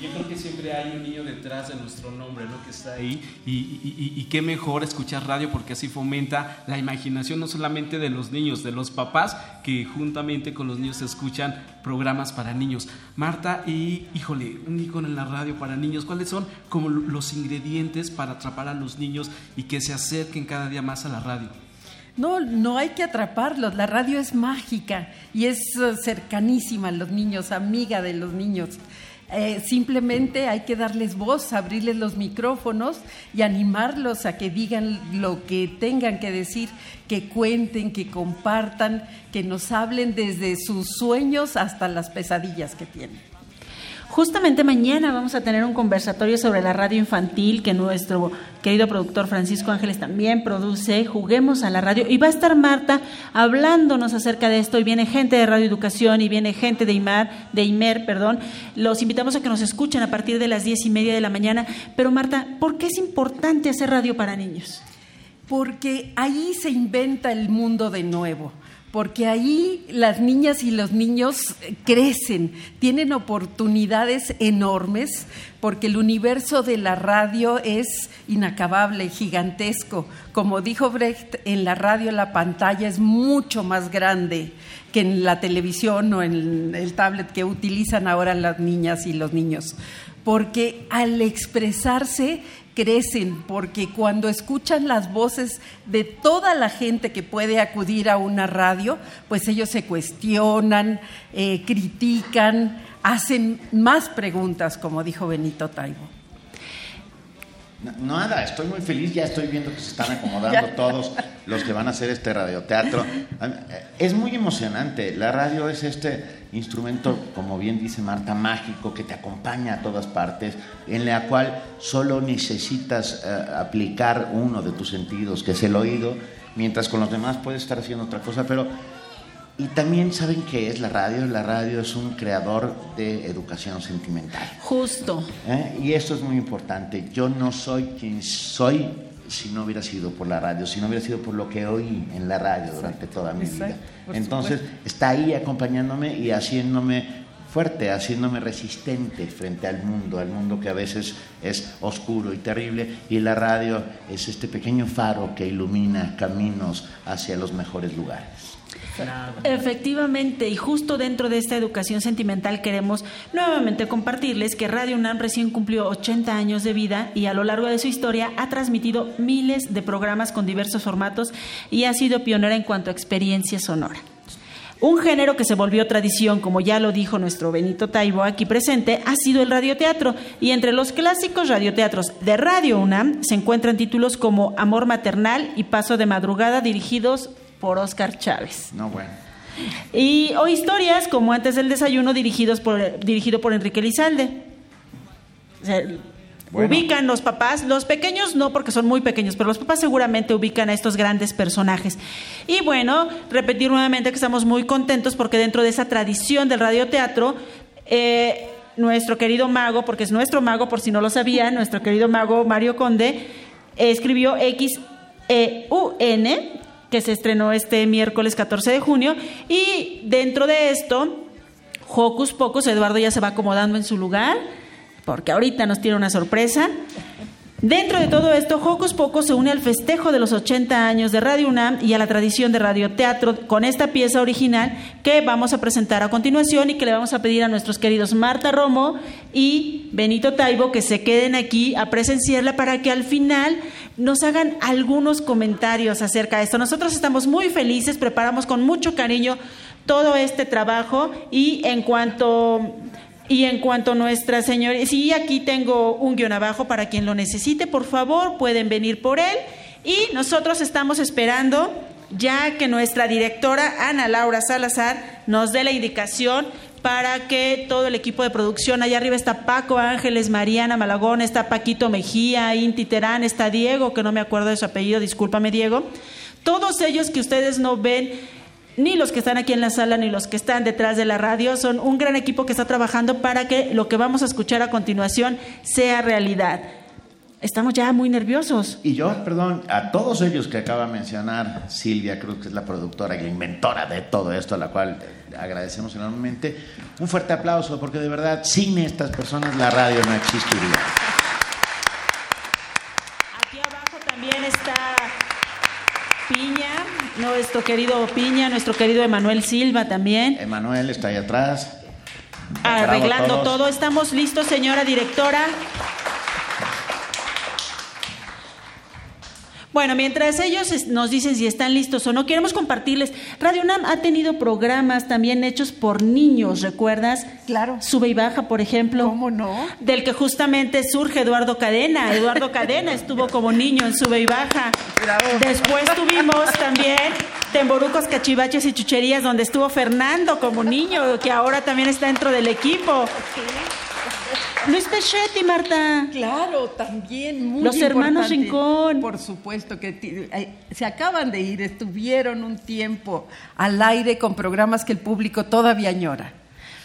[0.00, 2.62] Yo creo que siempre hay un niño detrás de nuestro nombre, ¿no?
[2.62, 3.22] Que está ahí.
[3.46, 8.32] Y- y qué mejor escuchar radio porque así fomenta la imaginación no solamente de los
[8.32, 12.88] niños, de los papás, que juntamente con los niños escuchan programas para niños.
[13.16, 18.10] Marta, y híjole, un icono en la radio para niños, ¿cuáles son como los ingredientes
[18.10, 21.48] para atrapar a los niños y que se acerquen cada día más a la radio?
[22.16, 23.74] No, no hay que atraparlos.
[23.74, 28.78] La radio es mágica y es eh, cercanísima a los niños, amiga de los niños.
[29.32, 32.98] Eh, simplemente hay que darles voz, abrirles los micrófonos
[33.34, 36.68] y animarlos a que digan lo que tengan que decir,
[37.08, 39.02] que cuenten, que compartan,
[39.32, 43.35] que nos hablen desde sus sueños hasta las pesadillas que tienen.
[44.08, 49.26] Justamente mañana vamos a tener un conversatorio sobre la radio infantil que nuestro querido productor
[49.26, 51.04] Francisco Ángeles también produce.
[51.04, 53.02] Juguemos a la radio y va a estar Marta
[53.34, 57.48] hablándonos acerca de esto y viene gente de Radio Educación y viene gente de IMAR,
[57.52, 58.38] de IMER, perdón.
[58.74, 61.28] Los invitamos a que nos escuchen a partir de las diez y media de la
[61.28, 61.66] mañana.
[61.94, 64.82] Pero Marta, ¿por qué es importante hacer radio para niños?
[65.48, 68.52] Porque ahí se inventa el mundo de nuevo,
[68.92, 75.26] porque ahí las niñas y los niños eh, crecen, tienen oportunidades enormes,
[75.60, 80.06] porque el universo de la radio es inacabable, gigantesco.
[80.32, 84.52] Como dijo Brecht, en la radio la pantalla es mucho más grande
[84.92, 89.32] que en la televisión o en el tablet que utilizan ahora las niñas y los
[89.32, 89.76] niños
[90.26, 92.42] porque al expresarse
[92.76, 98.46] crecen, porque cuando escuchan las voces de toda la gente que puede acudir a una
[98.46, 101.00] radio, pues ellos se cuestionan,
[101.32, 106.15] eh, critican, hacen más preguntas, como dijo Benito Taibo.
[108.00, 111.12] Nada, estoy muy feliz, ya estoy viendo que se están acomodando todos
[111.46, 113.04] los que van a hacer este radioteatro.
[113.04, 119.04] Eh, Es muy emocionante, la radio es este instrumento, como bien dice Marta, mágico que
[119.04, 120.54] te acompaña a todas partes,
[120.86, 126.16] en la cual solo necesitas eh, aplicar uno de tus sentidos, que es el oído,
[126.56, 128.66] mientras con los demás puedes estar haciendo otra cosa, pero
[129.58, 131.26] y también saben qué es la radio.
[131.26, 134.46] La radio es un creador de educación sentimental.
[134.60, 135.26] Justo.
[135.46, 135.78] ¿eh?
[135.82, 137.08] Y esto es muy importante.
[137.12, 138.88] Yo no soy quien soy
[139.28, 142.06] si no hubiera sido por la radio, si no hubiera sido por lo que oí
[142.14, 143.70] en la radio durante toda mi vida.
[143.70, 144.86] Exacto, Entonces, supuesto.
[144.86, 150.74] está ahí acompañándome y haciéndome fuerte, haciéndome resistente frente al mundo, al mundo que a
[150.74, 156.86] veces es oscuro y terrible, y la radio es este pequeño faro que ilumina caminos
[157.04, 158.45] hacia los mejores lugares.
[159.44, 165.50] Efectivamente, y justo dentro de esta educación sentimental queremos nuevamente compartirles que Radio UNAM recién
[165.50, 169.74] cumplió 80 años de vida y a lo largo de su historia ha transmitido miles
[169.74, 171.32] de programas con diversos formatos
[171.70, 174.00] y ha sido pionera en cuanto a experiencia sonora.
[174.78, 179.00] Un género que se volvió tradición, como ya lo dijo nuestro Benito Taibo aquí presente,
[179.06, 180.14] ha sido el radioteatro.
[180.38, 185.64] Y entre los clásicos radioteatros de Radio UNAM se encuentran títulos como Amor Maternal y
[185.64, 188.70] Paso de Madrugada, dirigidos por Oscar Chávez.
[188.72, 189.10] No, bueno.
[189.92, 194.42] Y, o historias como Antes del Desayuno, dirigidos por, dirigido por Enrique Lizalde.
[195.62, 195.82] O sea,
[196.50, 196.68] Bueno.
[196.68, 200.70] Ubican los papás, los pequeños no porque son muy pequeños, pero los papás seguramente ubican
[200.70, 201.98] a estos grandes personajes.
[202.46, 207.34] Y bueno, repetir nuevamente que estamos muy contentos porque dentro de esa tradición del radioteatro,
[207.86, 212.08] eh, nuestro querido mago, porque es nuestro mago, por si no lo sabían, nuestro querido
[212.08, 213.26] mago Mario Conde,
[213.76, 214.90] escribió X-E-U-N,
[216.90, 219.16] que se estrenó este miércoles 14 de junio,
[219.48, 221.24] y dentro de esto,
[221.88, 224.36] Hocus Pocus, Eduardo ya se va acomodando en su lugar,
[225.04, 226.68] porque ahorita nos tiene una sorpresa.
[227.62, 231.20] Dentro de todo esto, Hocus Pocus se une al festejo de los 80 años de
[231.20, 235.60] Radio UNAM y a la tradición de radioteatro con esta pieza original que vamos a
[235.60, 238.96] presentar a continuación y que le vamos a pedir a nuestros queridos Marta Romo
[239.32, 243.56] y Benito Taibo que se queden aquí a presenciarla para que al final
[243.96, 246.58] nos hagan algunos comentarios acerca de esto.
[246.58, 249.38] Nosotros estamos muy felices, preparamos con mucho cariño
[249.86, 252.74] todo este trabajo y en cuanto
[253.28, 257.14] y en cuanto a nuestra señora, sí, aquí tengo un guion abajo para quien lo
[257.14, 259.36] necesite, por favor, pueden venir por él.
[259.84, 261.72] Y nosotros estamos esperando
[262.16, 266.46] ya que nuestra directora Ana Laura Salazar nos dé la indicación
[266.86, 271.48] para que todo el equipo de producción, allá arriba está Paco Ángeles, Mariana Malagón, está
[271.48, 275.82] Paquito Mejía, Inti Terán, está Diego, que no me acuerdo de su apellido, discúlpame Diego.
[276.44, 278.12] Todos ellos que ustedes no ven
[278.76, 281.18] ni los que están aquí en la sala ni los que están detrás de la
[281.18, 281.56] radio.
[281.56, 284.70] Son un gran equipo que está trabajando para que lo que vamos a escuchar a
[284.70, 286.60] continuación sea realidad.
[287.42, 288.78] Estamos ya muy nerviosos.
[288.82, 292.64] Y yo, perdón, a todos ellos que acaba de mencionar Silvia Cruz, que es la
[292.64, 294.98] productora y la inventora de todo esto, a la cual
[295.38, 296.56] agradecemos enormemente,
[296.98, 300.80] un fuerte aplauso, porque de verdad, sin estas personas la radio no existiría.
[303.44, 304.74] Aquí abajo también está
[306.28, 306.86] Piña,
[307.18, 310.38] nuestro querido Piña, nuestro querido Emanuel Silva también.
[310.40, 311.76] Emanuel está ahí atrás.
[312.62, 313.68] Arreglando todo.
[313.68, 315.46] Estamos listos, señora directora.
[319.76, 323.12] Bueno, mientras ellos nos dicen si están listos o no, queremos compartirles.
[323.38, 327.26] Radio UNAM ha tenido programas también hechos por niños, ¿recuerdas?
[327.44, 327.76] Claro.
[327.82, 329.04] Sube y baja, por ejemplo.
[329.04, 329.66] ¿Cómo no?
[329.80, 332.14] Del que justamente surge Eduardo Cadena.
[332.14, 334.72] Eduardo Cadena estuvo como niño en Sube y Baja.
[335.40, 337.12] Después tuvimos también
[337.52, 342.48] Temborucos, Cachivaches y Chucherías, donde estuvo Fernando como niño, que ahora también está dentro del
[342.48, 343.04] equipo.
[344.68, 346.08] Luis Pechetti, Marta.
[346.10, 348.28] Claro, también muy Los hermanos.
[348.28, 349.00] Rincón.
[349.00, 354.84] Por supuesto que eh, se acaban de ir, estuvieron un tiempo al aire con programas
[354.84, 356.32] que el público todavía añora.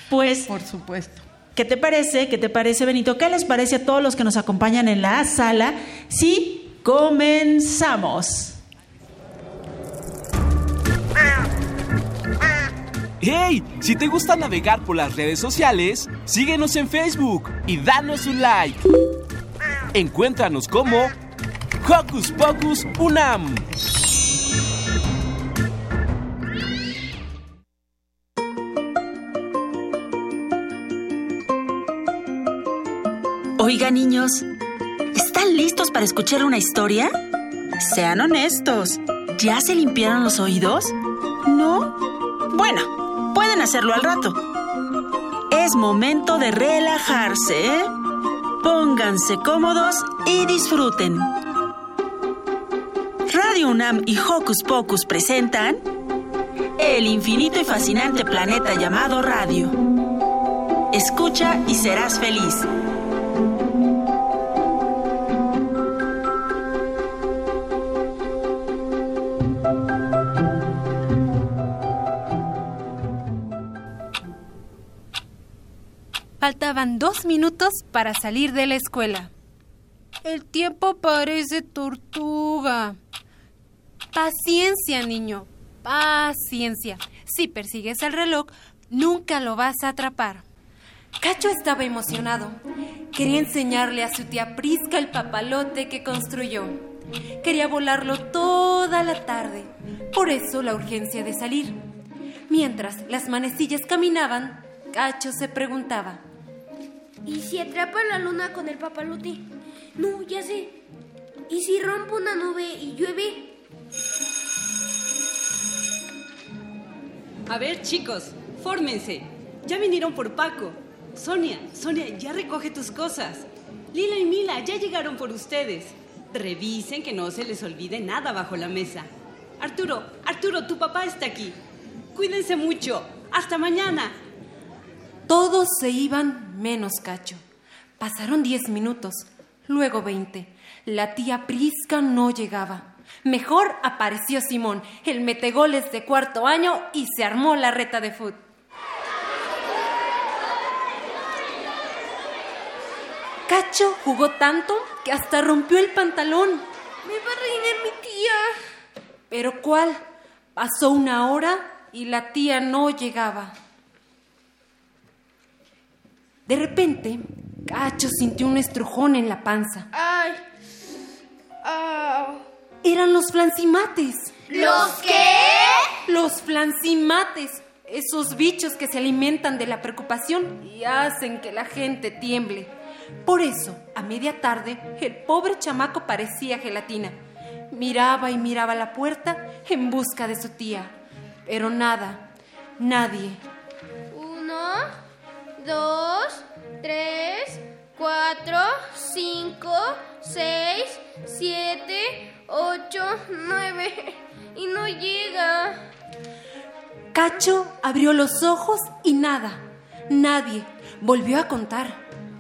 [0.10, 1.22] Pues, por supuesto.
[1.56, 2.30] ¿Qué te parece?
[2.30, 3.18] ¿Qué te parece, Benito?
[3.18, 5.74] ¿Qué les parece a todos los que nos acompañan en la sala?
[6.08, 8.51] Sí, comenzamos.
[13.22, 13.64] ¡Hey!
[13.82, 18.80] Si te gusta navegar por las redes sociales, síguenos en Facebook y danos un like.
[19.94, 20.98] Encuéntranos como
[21.88, 23.54] Hocus Pocus Unam.
[33.60, 34.44] Oiga, niños,
[35.16, 37.12] ¿están listos para escuchar una historia?
[37.94, 39.00] Sean honestos.
[39.38, 40.92] ¿Ya se limpiaron los oídos?
[41.46, 41.96] ¿No?
[42.56, 43.01] Bueno,
[43.62, 44.34] hacerlo al rato.
[45.52, 47.84] Es momento de relajarse, ¿eh?
[48.64, 51.20] Pónganse cómodos y disfruten.
[53.34, 55.78] Radio UNAM y Hocus Pocus presentan
[56.80, 59.70] El infinito y fascinante planeta llamado radio.
[60.94, 62.66] Escucha y serás feliz.
[76.42, 79.30] Faltaban dos minutos para salir de la escuela.
[80.24, 82.96] El tiempo parece tortuga.
[84.12, 85.46] Paciencia, niño.
[85.84, 86.98] Paciencia.
[87.26, 88.48] Si persigues el reloj,
[88.90, 90.42] nunca lo vas a atrapar.
[91.22, 92.52] Cacho estaba emocionado.
[93.12, 96.64] Quería enseñarle a su tía Prisca el papalote que construyó.
[97.44, 99.64] Quería volarlo toda la tarde.
[100.12, 101.72] Por eso la urgencia de salir.
[102.50, 106.31] Mientras las manecillas caminaban, Cacho se preguntaba.
[107.26, 109.38] ¿Y si atrapa la luna con el papalote?
[109.96, 110.70] No, ya sé.
[111.50, 113.52] ¿Y si rompo una nube y llueve?
[117.50, 118.32] A ver, chicos,
[118.64, 119.22] fórmense.
[119.66, 120.72] Ya vinieron por Paco.
[121.14, 123.46] Sonia, Sonia, ya recoge tus cosas.
[123.94, 125.86] Lila y Mila ya llegaron por ustedes.
[126.34, 129.06] Revisen que no se les olvide nada bajo la mesa.
[129.60, 131.54] Arturo, Arturo, tu papá está aquí.
[132.16, 133.04] Cuídense mucho.
[133.32, 134.12] Hasta mañana.
[135.28, 137.36] Todos se iban menos Cacho.
[137.98, 139.14] Pasaron diez minutos,
[139.68, 140.48] luego veinte.
[140.86, 142.96] La tía Prisca no llegaba.
[143.24, 148.36] Mejor apareció Simón, el metegoles de cuarto año, y se armó la reta de fútbol.
[153.48, 156.50] Cacho jugó tanto que hasta rompió el pantalón.
[156.50, 159.04] Me va a reinar mi tía.
[159.30, 159.96] ¿Pero cuál?
[160.54, 161.60] Pasó una hora
[161.92, 163.54] y la tía no llegaba.
[166.46, 167.20] De repente,
[167.66, 169.88] Cacho sintió un estrujón en la panza.
[169.92, 170.34] Ay.
[171.64, 172.34] Ah.
[172.84, 174.34] Eran los flancimates.
[174.50, 176.12] ¿Los qué?
[176.12, 177.62] Los flancimates.
[177.86, 182.68] Esos bichos que se alimentan de la preocupación y hacen que la gente tiemble.
[183.26, 187.12] Por eso, a media tarde, el pobre chamaco parecía gelatina.
[187.72, 189.38] Miraba y miraba la puerta
[189.70, 190.90] en busca de su tía.
[191.46, 192.32] Pero nada,
[192.80, 193.32] nadie.
[194.16, 194.56] Uno,
[195.66, 196.28] dos,
[196.82, 197.60] tres,
[197.98, 198.58] cuatro,
[198.96, 199.74] cinco,
[200.22, 204.16] seis, siete, ocho, nueve.
[204.56, 205.92] Y no llega.
[207.14, 209.60] Cacho abrió los ojos y nada,
[210.10, 210.66] nadie.
[211.02, 211.88] Volvió a contar.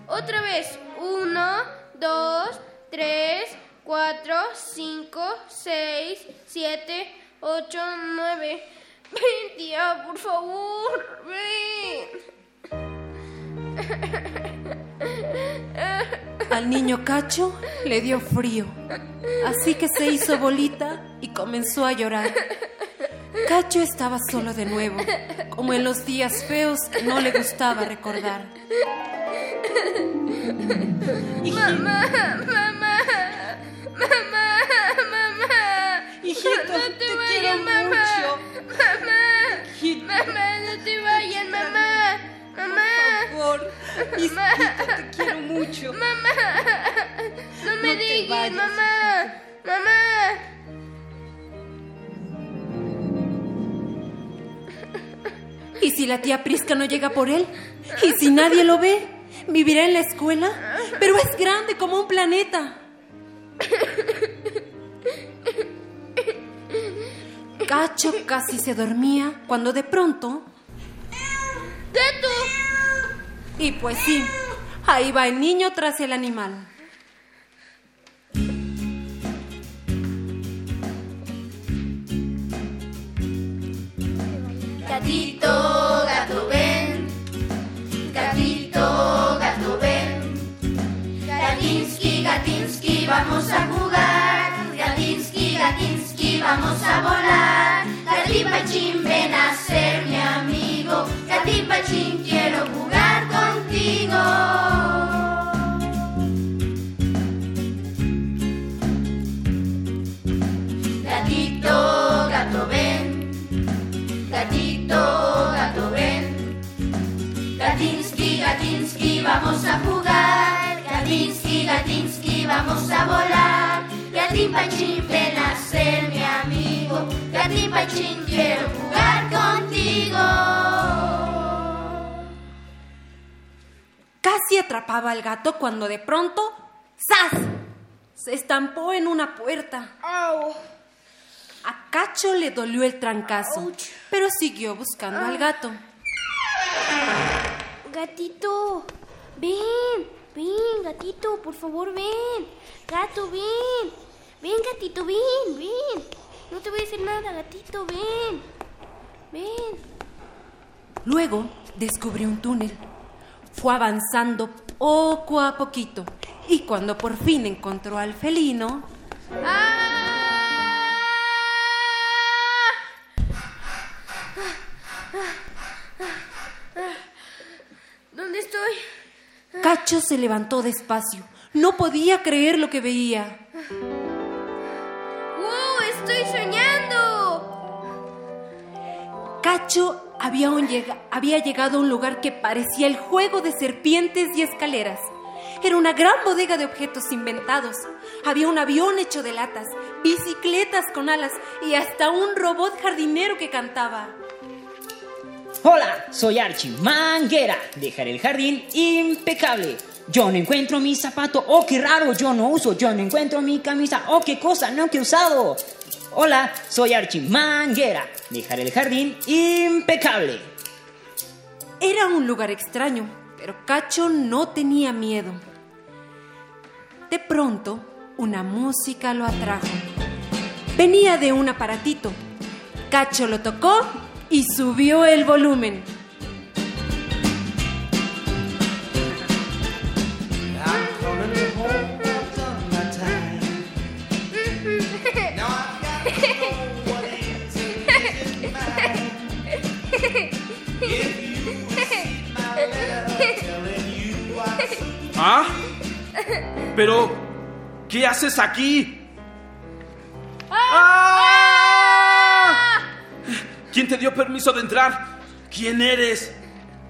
[0.07, 0.77] Otra vez.
[0.99, 1.57] Uno,
[1.95, 2.59] dos,
[2.91, 3.45] tres,
[3.83, 7.79] cuatro, cinco, seis, siete, ocho,
[8.15, 8.63] nueve.
[9.11, 11.23] Ven, tía, por favor.
[11.25, 12.30] Ven.
[16.49, 18.65] Al niño Cacho le dio frío,
[19.47, 22.33] así que se hizo bolita y comenzó a llorar.
[23.47, 24.97] Cacho estaba solo de nuevo,
[25.49, 28.45] como en los días feos que no le gustaba recordar.
[31.43, 32.07] Mamá,
[32.47, 32.97] mamá,
[33.93, 34.47] mamá,
[35.11, 36.03] mamá.
[36.23, 37.83] Hijito, no te, te vayas, quiero mamá.
[37.89, 38.29] mucho.
[38.77, 42.17] Mamá, mamá, no te vayas, mamá.
[42.55, 42.81] Mamá.
[43.31, 43.71] Por favor,
[44.17, 44.35] hijito,
[44.95, 45.93] te quiero mucho.
[45.93, 46.35] Mamá,
[47.65, 49.33] no me No digas, mamá.
[49.65, 50.01] Mamá.
[55.81, 57.45] ¿Y si la tía Prisca no llega por él?
[58.03, 59.07] ¿Y si nadie lo ve?
[59.47, 60.51] ¿Vivirá en la escuela?
[60.99, 62.77] Pero es grande como un planeta.
[67.67, 70.45] Cacho casi se dormía cuando de pronto...
[71.93, 72.27] ¡Gato!
[73.59, 74.25] Y pues sí,
[74.85, 76.67] ahí va el niño tras el animal.
[84.87, 87.07] Gatito, gato, ven.
[88.13, 90.33] Gatito, gato, ven.
[91.27, 94.51] Gatinsky, Gatinsky, vamos a jugar.
[94.77, 97.85] Gatinsky, Gatinsky, vamos a volar.
[98.05, 100.70] Gatipachín, ven a ser mi amigo.
[101.27, 104.19] Gatipachín, quiero jugar contigo.
[111.03, 111.77] Gatito,
[112.29, 113.31] gato, ven.
[114.29, 115.01] Gatito,
[115.55, 116.61] gato, ven.
[117.57, 120.83] Gatinsky, vamos a jugar.
[120.83, 123.83] Gatinsky, Gatinsky, vamos a volar.
[124.11, 127.07] Gatín Pachín, ven a ser mi amigo.
[127.31, 129.30] Gatín Pachín, quiero jugar
[129.81, 130.17] contigo.
[134.21, 136.41] Casi atrapaba al gato cuando de pronto...
[136.97, 137.41] ¡Zas!
[138.13, 139.97] Se estampó en una puerta.
[141.63, 143.71] A Cacho le dolió el trancazo,
[144.11, 145.71] pero siguió buscando al gato.
[147.91, 148.85] Gatito,
[149.37, 152.47] ven, ven, gatito, por favor, ven.
[152.87, 153.91] Gato, ven.
[154.41, 155.17] Ven, gatito, ven,
[155.57, 156.03] ven.
[156.51, 158.60] No te voy a hacer nada, gatito, ven.
[159.31, 159.43] Ven.
[161.05, 162.71] Luego descubrió un túnel.
[163.53, 166.05] Fue avanzando poco a poquito
[166.47, 168.83] y cuando por fin encontró al felino,
[178.11, 178.73] ¿Dónde estoy?
[179.61, 181.23] Cacho se levantó despacio.
[181.53, 183.47] No podía creer lo que veía.
[185.37, 185.79] ¡Wow!
[185.99, 186.80] ¡Estoy soñando!
[189.41, 190.67] Cacho había, un
[191.09, 194.99] había llegado a un lugar que parecía el juego de serpientes y escaleras.
[195.63, 197.75] Era una gran bodega de objetos inventados.
[198.25, 199.67] Había un avión hecho de latas,
[200.03, 201.31] bicicletas con alas
[201.67, 204.09] y hasta un robot jardinero que cantaba.
[205.63, 207.57] Hola, soy Archie Manguera.
[207.75, 209.77] Dejaré el jardín impecable.
[210.07, 211.43] Yo no encuentro mi zapato.
[211.47, 212.73] Oh, qué raro, yo no uso.
[212.73, 214.03] Yo no encuentro mi camisa.
[214.09, 215.55] Oh, qué cosa, no que he usado.
[216.13, 218.05] Hola, soy Archie Manguera.
[218.29, 220.41] Dejaré el jardín impecable.
[221.79, 225.31] Era un lugar extraño, pero Cacho no tenía miedo.
[227.09, 227.79] De pronto,
[228.17, 229.67] una música lo atrajo.
[230.75, 232.11] Venía de un aparatito.
[232.89, 233.79] Cacho lo tocó
[234.29, 235.81] y subió el volumen.
[255.23, 255.45] ¿Ah?
[256.75, 257.11] Pero,
[257.87, 259.07] ¿qué haces aquí?
[260.49, 261.77] ¡Ah!
[263.71, 265.19] ¿Quién te dio permiso de entrar?
[265.55, 266.33] ¿Quién eres?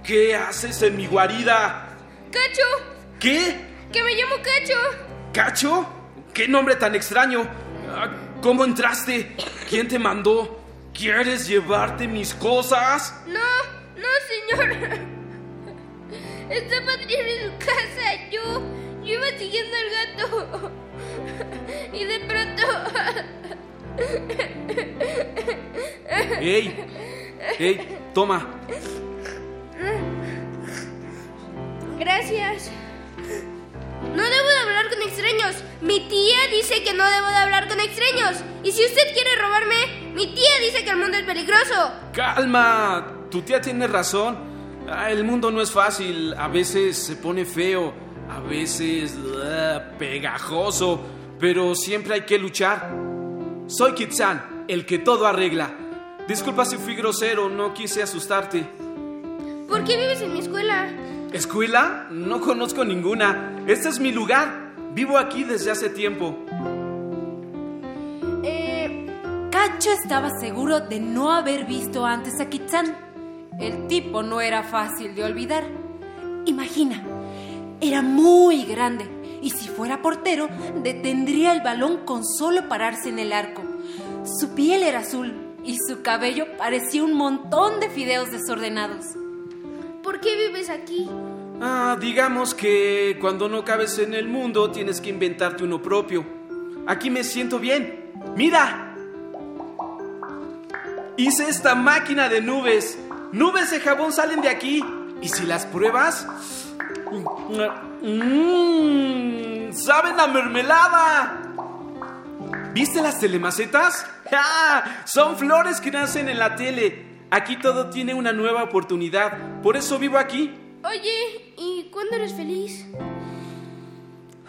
[0.01, 1.89] ¿Qué haces en mi guarida?
[2.31, 2.63] ¡Cacho!
[3.19, 3.65] ¿Qué?
[3.91, 4.79] ¡Que me llamo Cacho!
[5.33, 5.85] ¿Cacho?
[6.33, 7.45] ¿Qué nombre tan extraño?
[7.93, 8.07] Ah,
[8.41, 9.35] ¿Cómo entraste?
[9.69, 10.63] ¿Quién te mandó?
[10.93, 13.13] ¿Quieres llevarte mis cosas?
[13.27, 13.41] No,
[13.97, 14.07] no,
[14.55, 15.10] señor.
[16.51, 18.29] Está Patricia en su casa.
[18.29, 18.61] Yo,
[19.03, 20.71] yo iba siguiendo al gato.
[21.93, 22.63] Y de pronto.
[26.39, 26.85] ¡Ey!
[27.59, 27.97] ¡Ey!
[28.13, 28.47] Toma.
[31.99, 32.71] Gracias.
[34.15, 35.63] No debo de hablar con extraños.
[35.81, 38.43] Mi tía dice que no debo de hablar con extraños.
[38.63, 41.93] Y si usted quiere robarme, mi tía dice que el mundo es peligroso.
[42.13, 43.07] ¡Calma!
[43.29, 44.50] Tu tía tiene razón.
[44.93, 46.33] Ah, el mundo no es fácil.
[46.33, 47.93] A veces se pone feo.
[48.29, 50.99] A veces ah, pegajoso.
[51.39, 52.91] Pero siempre hay que luchar.
[53.67, 55.73] Soy Kitsan, el que todo arregla.
[56.27, 58.65] Disculpa si fui grosero, no quise asustarte.
[59.67, 60.89] ¿Por qué vives en mi escuela?
[61.31, 62.07] ¿Escuela?
[62.11, 63.63] No conozco ninguna.
[63.67, 64.73] Este es mi lugar.
[64.93, 66.37] Vivo aquí desde hace tiempo.
[68.43, 69.07] Eh,
[69.51, 73.10] Cacho estaba seguro de no haber visto antes a Kitsan.
[73.59, 75.63] El tipo no era fácil de olvidar.
[76.45, 77.03] Imagina,
[77.79, 79.05] era muy grande
[79.41, 80.49] y si fuera portero
[80.83, 83.63] detendría el balón con solo pararse en el arco.
[84.23, 85.33] Su piel era azul
[85.63, 89.05] y su cabello parecía un montón de fideos desordenados.
[90.03, 91.07] ¿Por qué vives aquí?
[91.61, 96.25] Ah, digamos que cuando no cabes en el mundo tienes que inventarte uno propio.
[96.87, 98.11] Aquí me siento bien.
[98.35, 98.95] ¡Mira!
[101.17, 102.97] Hice esta máquina de nubes.
[103.31, 104.83] Nubes de jabón salen de aquí.
[105.21, 106.27] Y si las pruebas...
[108.01, 111.41] Mmm, ¡Saben a mermelada!
[112.73, 114.05] ¿Viste las telemacetas?
[114.31, 115.03] ¡Ja!
[115.05, 117.05] Son flores que nacen en la tele.
[117.29, 119.61] Aquí todo tiene una nueva oportunidad.
[119.61, 120.53] Por eso vivo aquí.
[120.83, 122.85] Oye, ¿y cuándo eres feliz?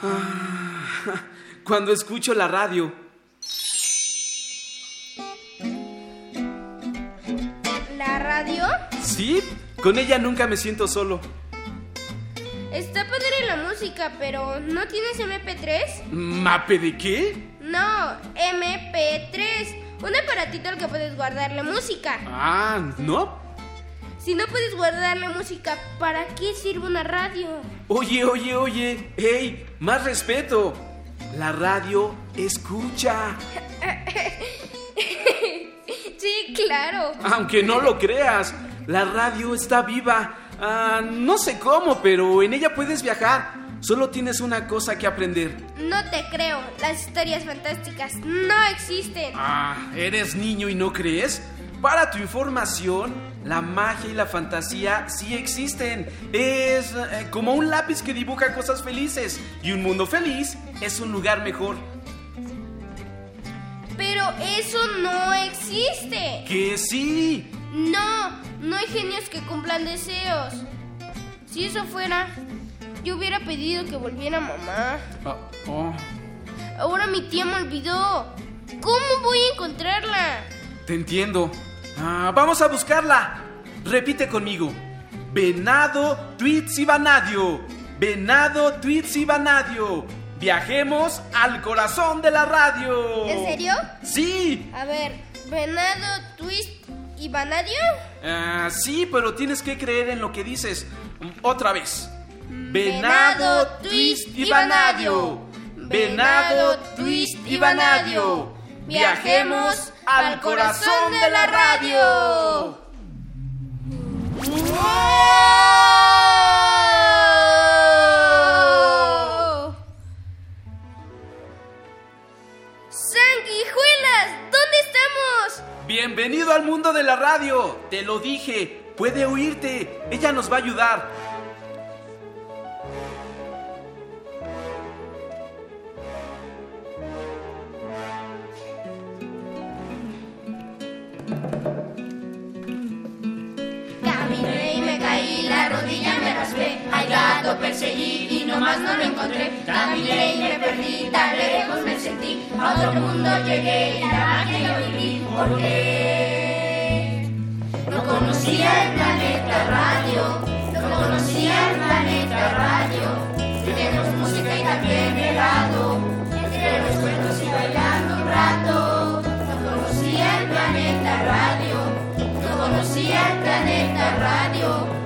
[0.02, 0.84] Ah,
[1.64, 3.01] Cuando escucho la radio.
[8.32, 8.64] Radio?
[9.02, 9.42] Sí,
[9.82, 11.20] con ella nunca me siento solo.
[12.72, 16.10] Está padre la música, pero ¿no tienes MP3?
[16.10, 17.36] ¿Mape de qué?
[17.60, 20.00] No, MP3.
[20.02, 22.18] Un aparatito al que puedes guardarle música.
[22.26, 23.38] Ah, ¿no?
[24.18, 27.48] Si no puedes guardarle música, ¿para qué sirve una radio?
[27.88, 29.12] Oye, oye, oye.
[29.18, 29.66] ¡Ey!
[29.78, 30.72] Más respeto.
[31.36, 33.36] La radio escucha.
[36.22, 37.12] sí, claro.
[37.24, 38.54] Aunque no lo creas,
[38.86, 40.38] la radio está viva.
[40.60, 43.60] Ah, no sé cómo, pero en ella puedes viajar.
[43.80, 45.56] Solo tienes una cosa que aprender.
[45.76, 46.60] No te creo.
[46.80, 49.32] Las historias fantásticas no existen.
[49.34, 51.42] Ah, ¿eres niño y no crees?
[51.80, 53.12] Para tu información,
[53.44, 56.08] la magia y la fantasía sí existen.
[56.32, 59.40] Es eh, como un lápiz que dibuja cosas felices.
[59.64, 61.76] Y un mundo feliz es un lugar mejor.
[64.12, 66.44] Pero eso no existe.
[66.46, 67.50] ¡Que sí!
[67.72, 68.28] No,
[68.60, 70.52] no hay genios que cumplan deseos.
[71.50, 72.28] Si eso fuera,
[73.04, 74.98] yo hubiera pedido que volviera mamá.
[75.24, 75.36] Ah,
[75.66, 75.94] oh,
[76.78, 78.26] Ahora mi tía me olvidó.
[78.82, 80.44] ¿Cómo voy a encontrarla?
[80.86, 81.50] te entiendo.
[81.98, 83.40] Ah, vamos a buscarla.
[83.82, 84.70] Repite conmigo.
[85.32, 87.62] Venado, tweets y vanadio.
[87.98, 90.04] Venado, tweets y vanadio.
[90.42, 93.28] Viajemos al corazón de la radio.
[93.28, 93.74] ¿En serio?
[94.02, 94.68] Sí.
[94.74, 95.12] A ver,
[95.46, 96.84] venado, twist
[97.16, 97.78] y vanadio.
[98.24, 100.84] Ah, sí, pero tienes que creer en lo que dices.
[101.42, 102.10] Otra vez.
[102.48, 105.42] Venado, twist y vanadio.
[105.76, 108.52] Venado, twist y vanadio.
[108.88, 112.78] Viajemos al corazón de la radio.
[114.42, 116.01] ¡Sanguijuelas!
[126.04, 127.78] Bienvenido al mundo de la radio.
[127.88, 128.82] Te lo dije.
[128.96, 130.02] Puede oírte.
[130.10, 131.08] Ella nos va a ayudar.
[146.42, 146.78] Raspé.
[146.92, 149.50] Al gato perseguí y nomás no lo encontré.
[149.64, 152.48] Caminé y me perdí, tan lejos me sentí.
[152.58, 155.12] A otro mundo llegué y la magia yo viví.
[155.34, 155.70] Porque
[157.90, 160.22] no conocía el planeta radio.
[160.72, 163.06] No conocía el planeta radio.
[164.18, 165.82] música y también helado.
[166.44, 168.76] Entre los cuentos y bailando un rato.
[169.48, 171.76] No conocía el planeta radio.
[172.42, 175.01] No conocía el planeta radio.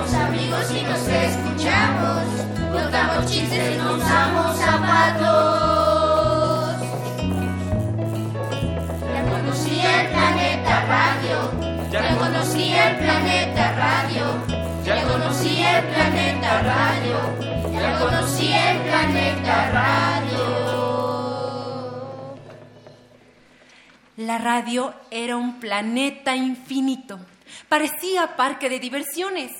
[0.00, 2.24] Somos amigos y nos escuchamos.
[2.72, 5.20] Contamos chistes y no usamos zapatos.
[9.12, 11.50] Ya conocía el planeta radio.
[11.90, 14.24] Ya conocía el planeta radio.
[14.84, 17.18] Ya conocía el planeta radio.
[17.74, 20.46] Ya conocía el planeta radio.
[24.16, 27.18] La radio era un planeta infinito.
[27.68, 29.52] Parecía parque de diversiones.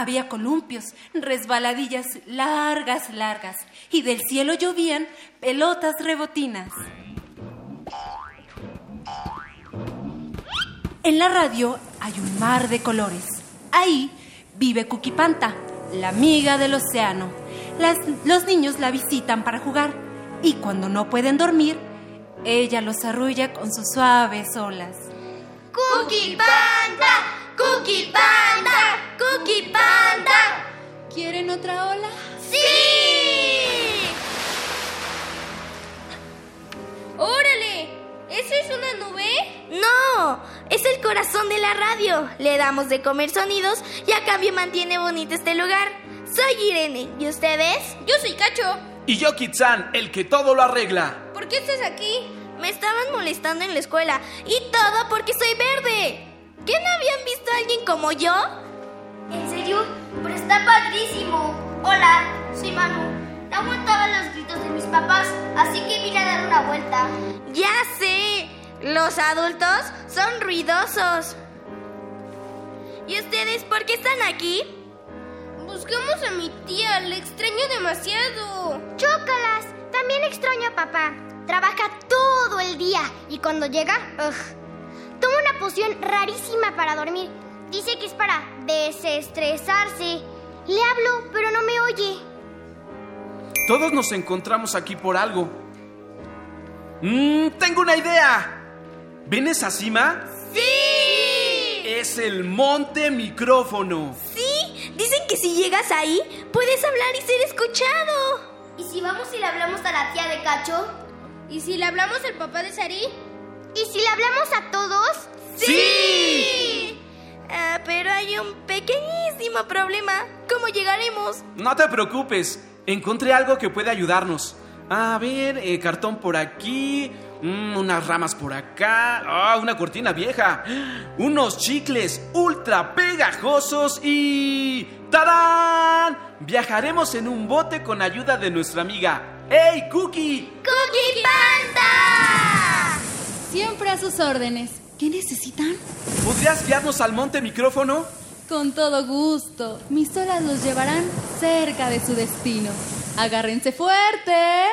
[0.00, 3.56] Había columpios, resbaladillas largas, largas,
[3.90, 5.06] y del cielo llovían
[5.40, 6.72] pelotas rebotinas.
[11.02, 13.26] En la radio hay un mar de colores.
[13.72, 14.10] Ahí
[14.56, 15.54] vive Kukipanta,
[15.92, 17.30] la amiga del océano.
[18.24, 19.92] Los niños la visitan para jugar
[20.42, 21.76] y cuando no pueden dormir,
[22.46, 24.96] ella los arrulla con sus suaves olas.
[25.74, 30.64] Cookie Panda, Cookie Panda, Cookie Panda.
[31.12, 32.08] ¿Quieren otra ola?
[32.50, 32.56] ¡Sí!
[37.18, 37.90] ¡Órale!
[38.30, 39.28] ¿Eso es una nube?
[39.72, 42.30] No, es el corazón de la radio.
[42.38, 45.88] Le damos de comer sonidos y a cambio mantiene bonito este lugar.
[46.34, 47.10] Soy Irene.
[47.18, 47.94] ¿Y ustedes?
[48.06, 48.78] Yo soy Cacho.
[49.04, 51.30] Y yo, Kitsan, el que todo lo arregla.
[51.34, 52.26] ¿Por qué estás aquí?
[52.58, 54.18] Me estaban molestando en la escuela.
[54.46, 56.29] Y todo porque soy verde.
[56.66, 58.34] ¿Qué no habían visto a alguien como yo?
[59.30, 59.84] ¿En serio?
[60.22, 61.54] Pero está padrísimo.
[61.82, 63.00] Hola, soy Manu.
[63.50, 67.08] No aguantaba los gritos de mis papás, así que vine a dar una vuelta.
[67.52, 68.48] Ya sé.
[68.82, 71.36] Los adultos son ruidosos.
[73.06, 74.62] ¿Y ustedes por qué están aquí?
[75.66, 78.80] Buscamos a mi tía, le extraño demasiado.
[78.96, 79.66] Chócalas.
[79.92, 81.12] También extraño a papá.
[81.46, 84.59] Trabaja todo el día y cuando llega, ugh,
[85.20, 87.30] toma una poción rarísima para dormir.
[87.70, 90.22] Dice que es para desestresarse.
[90.66, 92.18] Le hablo, pero no me oye.
[93.66, 95.48] Todos nos encontramos aquí por algo.
[97.02, 98.56] Mm, tengo una idea.
[99.26, 100.24] ¿Ven esa cima?
[100.52, 100.60] ¡Sí!
[101.84, 104.16] Es el monte micrófono.
[104.34, 106.20] Sí, dicen que si llegas ahí,
[106.52, 108.40] puedes hablar y ser escuchado.
[108.76, 110.86] ¿Y si vamos y le hablamos a la tía de Cacho?
[111.48, 113.02] ¿Y si le hablamos al papá de Sari?
[113.74, 115.28] ¿Y si le hablamos a todos?
[115.56, 116.98] ¡Sí!
[117.48, 120.24] Ah, pero hay un pequeñísimo problema.
[120.48, 121.42] ¿Cómo llegaremos?
[121.56, 122.64] No te preocupes.
[122.86, 124.56] Encontré algo que puede ayudarnos.
[124.88, 127.12] A ver, eh, cartón por aquí,
[127.42, 130.64] mm, unas ramas por acá, ah, una cortina vieja,
[131.16, 134.88] unos chicles ultra pegajosos y...
[135.10, 136.18] ¡Tarán!
[136.40, 139.44] Viajaremos en un bote con ayuda de nuestra amiga.
[139.48, 140.54] ¡Hey, Cookie!
[140.64, 141.90] ¡Cookie Panda!
[143.50, 144.70] Siempre a sus órdenes.
[144.98, 145.74] ¿Qué necesitan?
[146.24, 148.04] ¿Podrías guiarnos al monte micrófono?
[148.48, 149.80] Con todo gusto.
[149.90, 151.04] Mis olas los llevarán
[151.40, 152.70] cerca de su destino.
[153.16, 154.66] Agárrense fuerte.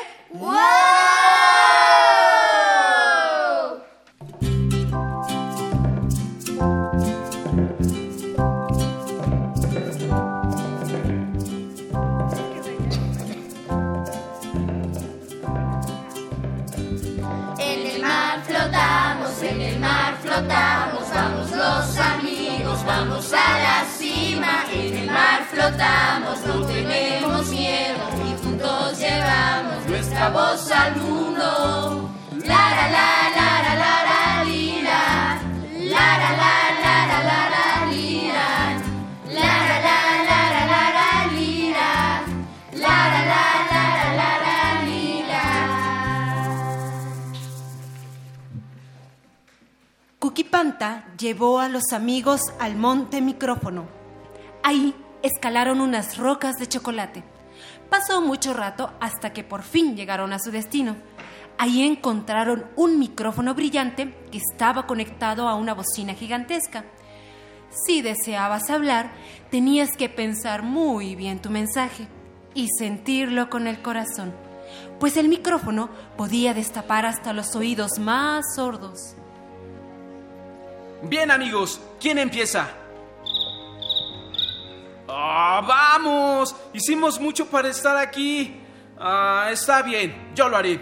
[51.77, 53.85] Los amigos al monte micrófono.
[54.63, 57.23] Ahí escalaron unas rocas de chocolate.
[57.87, 60.95] Pasó mucho rato hasta que por fin llegaron a su destino.
[61.59, 66.83] Ahí encontraron un micrófono brillante que estaba conectado a una bocina gigantesca.
[67.85, 69.11] Si deseabas hablar,
[69.51, 72.07] tenías que pensar muy bien tu mensaje
[72.55, 74.33] y sentirlo con el corazón,
[74.99, 79.16] pues el micrófono podía destapar hasta los oídos más sordos.
[81.03, 82.69] Bien, amigos, ¿quién empieza?
[85.07, 86.55] ¡Ah, vamos!
[86.73, 88.59] Hicimos mucho para estar aquí.
[88.99, 90.79] Ah, está bien, yo lo haré.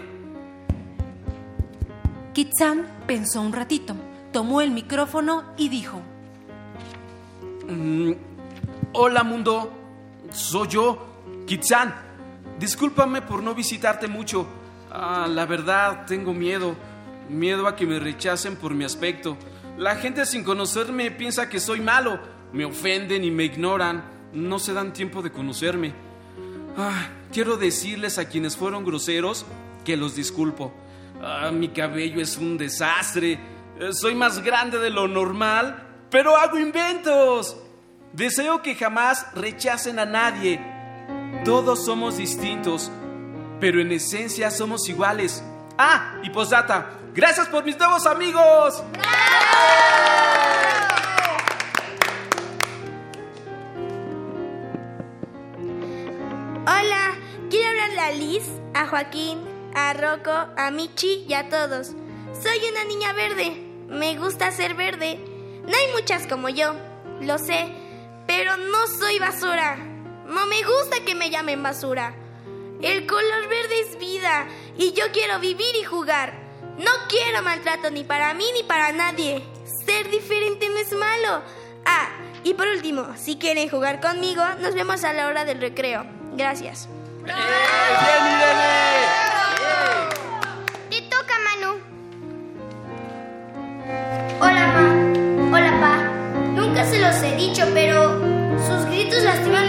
[2.32, 3.94] Kitsan pensó un ratito,
[4.32, 6.00] tomó el micrófono y dijo,
[7.68, 8.12] Mm,
[8.92, 9.72] hola, mundo.
[10.30, 11.06] Soy yo,
[11.46, 11.94] Kitsan.
[12.60, 14.46] discúlpame por no visitarte mucho.
[14.90, 16.74] Ah, la verdad, tengo miedo.
[17.28, 19.36] Miedo a que me rechacen por mi aspecto.
[19.76, 22.18] La gente sin conocerme piensa que soy malo.
[22.52, 24.04] Me ofenden y me ignoran.
[24.32, 25.92] No se dan tiempo de conocerme.
[26.76, 29.44] Ah, quiero decirles a quienes fueron groseros
[29.84, 30.72] que los disculpo.
[31.22, 33.38] Ah, mi cabello es un desastre.
[33.78, 37.56] Eh, Soy más grande de lo normal, pero hago inventos.
[38.12, 40.60] Deseo que jamás rechacen a nadie.
[41.44, 42.90] Todos somos distintos,
[43.60, 45.42] pero en esencia somos iguales.
[45.78, 48.82] Ah, y posdata, gracias por mis nuevos amigos.
[56.62, 57.14] Hola,
[57.50, 59.38] quiero hablarle a Liz, a Joaquín,
[59.74, 61.88] a Rocco, a Michi y a todos.
[61.88, 63.62] Soy una niña verde.
[63.88, 65.22] Me gusta ser verde.
[65.66, 66.74] No hay muchas como yo,
[67.20, 67.70] lo sé,
[68.26, 69.76] pero no soy basura.
[69.76, 72.14] No me gusta que me llamen basura.
[72.82, 74.46] El color verde es vida
[74.76, 76.34] y yo quiero vivir y jugar.
[76.78, 79.42] No quiero maltrato ni para mí ni para nadie.
[79.86, 81.42] Ser diferente no es malo.
[81.86, 82.08] Ah,
[82.44, 86.04] y por último, si quieren jugar conmigo, nos vemos a la hora del recreo.
[86.34, 86.88] Gracias.
[90.90, 91.80] Te toca, Manu.
[94.40, 95.56] Hola, ma.
[95.56, 95.96] Hola, pa.
[96.50, 98.20] Nunca se los he dicho, pero
[98.66, 99.65] sus gritos lastiman.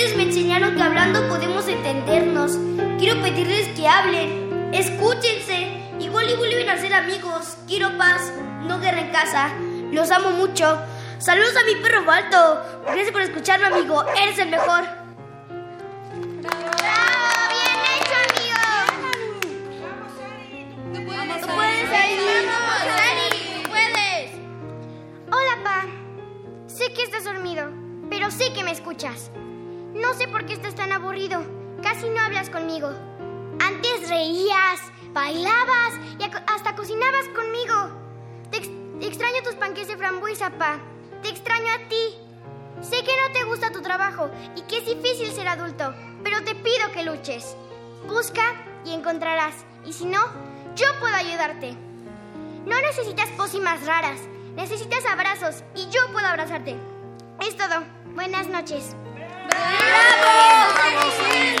[0.00, 2.52] Ustedes me enseñaron que hablando podemos entendernos.
[2.98, 4.70] Quiero pedirles que hablen.
[4.72, 5.78] Escúchense.
[6.00, 7.58] Igual y vuelven a ser amigos.
[7.68, 8.32] Quiero paz,
[8.62, 9.50] no guerra en casa.
[9.92, 10.80] Los amo mucho.
[11.18, 12.62] Saludos a mi perro Balto.
[12.86, 14.02] Gracias por escucharme, amigo.
[14.16, 14.84] Eres el mejor.
[20.94, 22.16] Tú puedes, Ari.
[22.46, 23.62] Vamos, Ari.
[23.68, 24.30] Puedes.
[25.26, 25.84] Hola, pa.
[26.68, 27.70] Sé que estás dormido,
[28.08, 29.30] pero sé que me escuchas.
[29.94, 31.42] No sé por qué estás tan aburrido.
[31.82, 32.90] Casi no hablas conmigo.
[33.60, 34.80] Antes reías,
[35.12, 37.90] bailabas y hasta cocinabas conmigo.
[38.50, 38.70] Te ex-
[39.00, 40.78] extraño tus panques de frambuesa, pa.
[41.22, 42.14] Te extraño a ti.
[42.80, 45.92] Sé que no te gusta tu trabajo y que es difícil ser adulto,
[46.24, 47.56] pero te pido que luches.
[48.08, 49.54] Busca y encontrarás.
[49.84, 50.20] Y si no,
[50.76, 51.76] yo puedo ayudarte.
[52.64, 54.20] No necesitas pócimas raras.
[54.54, 56.76] Necesitas abrazos y yo puedo abrazarte.
[57.40, 57.82] Es todo.
[58.14, 58.96] Buenas noches.
[59.50, 61.10] ¡Bravo!
[61.32, 61.56] ¡Bien.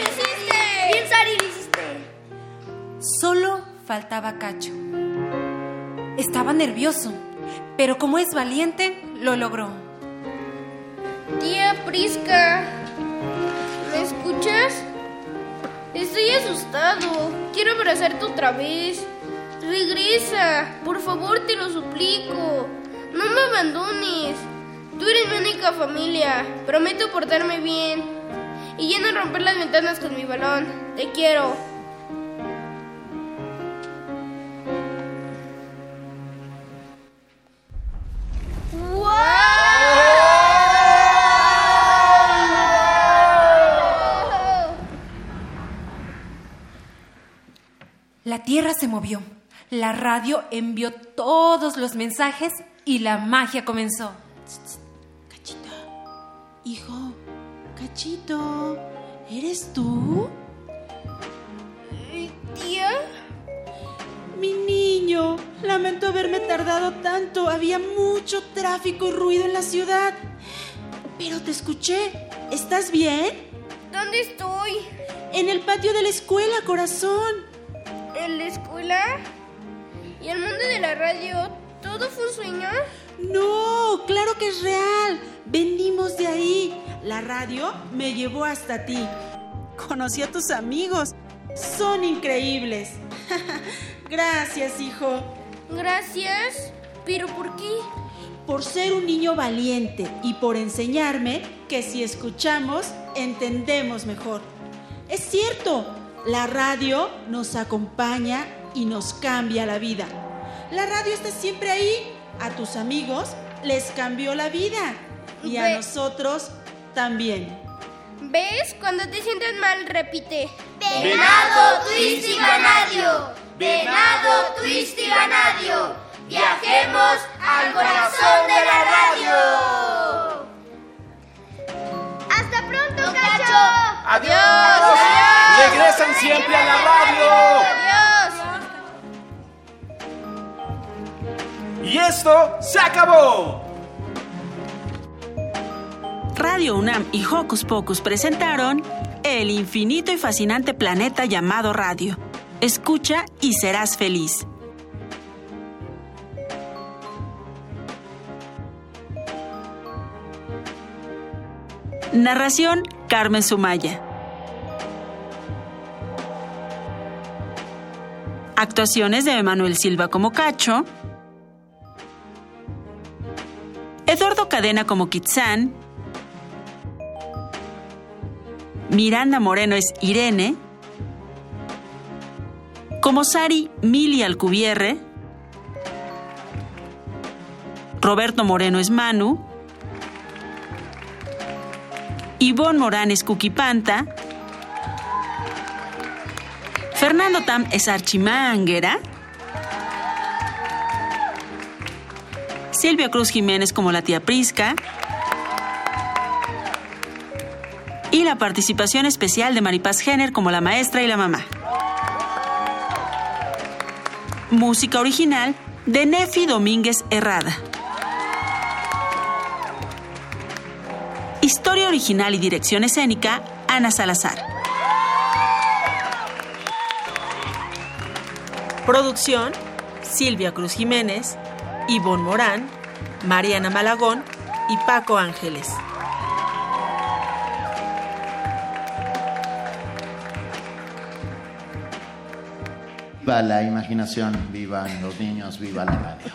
[3.20, 4.72] Solo faltaba Cacho.
[6.16, 7.12] Estaba nervioso,
[7.76, 9.70] pero como es valiente, lo logró.
[11.40, 12.64] Tía Prisca,
[13.90, 14.82] ¿me escuchas?
[15.94, 17.30] Estoy asustado.
[17.52, 19.04] Quiero abrazarte otra vez.
[19.60, 22.68] Regresa, por favor, te lo suplico.
[23.12, 24.36] No me abandones.
[25.00, 26.44] Tú eres mi única familia.
[26.66, 28.04] Prometo portarme bien.
[28.76, 30.66] Y ya no romper las ventanas con mi balón.
[30.94, 31.56] Te quiero.
[48.22, 49.22] La tierra se movió,
[49.70, 52.52] la radio envió todos los mensajes
[52.84, 54.12] y la magia comenzó.
[56.64, 57.14] Hijo,
[57.74, 58.78] Cachito,
[59.30, 60.28] ¿eres tú?
[62.54, 62.90] ¿Tía?
[64.38, 67.48] Mi niño, lamento haberme tardado tanto.
[67.48, 70.12] Había mucho tráfico y ruido en la ciudad.
[71.16, 72.12] Pero te escuché.
[72.50, 73.30] ¿Estás bien?
[73.90, 74.72] ¿Dónde estoy?
[75.32, 77.46] En el patio de la escuela, corazón.
[78.14, 79.02] ¿En la escuela?
[80.22, 81.50] ¿Y el mundo de la radio?
[81.82, 82.68] ¿Todo fue un sueño?
[83.18, 85.20] No, claro que es real.
[85.50, 86.82] Venimos de ahí.
[87.02, 88.98] La radio me llevó hasta ti.
[89.88, 91.14] Conocí a tus amigos.
[91.56, 92.90] Son increíbles.
[94.10, 95.20] Gracias, hijo.
[95.70, 96.72] Gracias.
[97.04, 97.70] ¿Pero por qué?
[98.46, 102.86] Por ser un niño valiente y por enseñarme que si escuchamos,
[103.16, 104.42] entendemos mejor.
[105.08, 105.84] Es cierto,
[106.26, 110.06] la radio nos acompaña y nos cambia la vida.
[110.70, 111.92] La radio está siempre ahí.
[112.38, 113.30] A tus amigos
[113.64, 114.94] les cambió la vida
[115.42, 116.50] y a Ve- nosotros
[116.94, 117.58] también.
[118.22, 118.74] ¿Ves?
[118.80, 120.48] Cuando te sientes mal, repite.
[121.02, 123.30] Venado, twist y vanadio.
[123.58, 125.94] Venado, twist y vanadio.
[126.28, 130.46] Viajemos al corazón de la radio.
[132.30, 133.62] ¡Hasta pronto, Cacho!
[134.06, 134.98] ¡Adiós!
[135.58, 137.30] ¡Regresan siempre a la radio!
[137.60, 138.34] ¡Adiós!
[141.82, 143.64] Y esto se acabó.
[146.40, 148.82] Radio UNAM y Hocus Pocus presentaron
[149.24, 152.16] el infinito y fascinante planeta llamado radio.
[152.62, 154.46] Escucha y serás feliz.
[162.14, 164.00] Narración Carmen Sumaya.
[168.56, 170.86] Actuaciones de Emanuel Silva como Cacho.
[174.06, 175.79] Eduardo Cadena como Kitsán.
[178.90, 180.56] Miranda Moreno es Irene.
[183.00, 184.98] Como Sari Mili Alcubierre.
[188.00, 189.44] Roberto Moreno es Manu.
[192.40, 194.06] Ivonne Morán es Cuquipanta.
[196.94, 198.98] Fernando Tam es Archimanguera.
[202.72, 204.74] Silvia Cruz Jiménez como la tía Prisca.
[208.12, 211.46] Y la participación especial de Maripaz Jenner como la maestra y la mamá.
[214.50, 215.54] Música original
[215.86, 217.56] de Nefi Domínguez Herrada.
[221.40, 224.38] Historia original y dirección escénica, Ana Salazar.
[228.86, 229.52] Producción,
[230.02, 231.36] Silvia Cruz Jiménez,
[231.88, 232.68] Ivonne Morán,
[233.24, 234.24] Mariana Malagón
[234.68, 235.68] y Paco Ángeles.
[243.30, 246.32] Viva la imaginación, vivan los niños, viva la radio.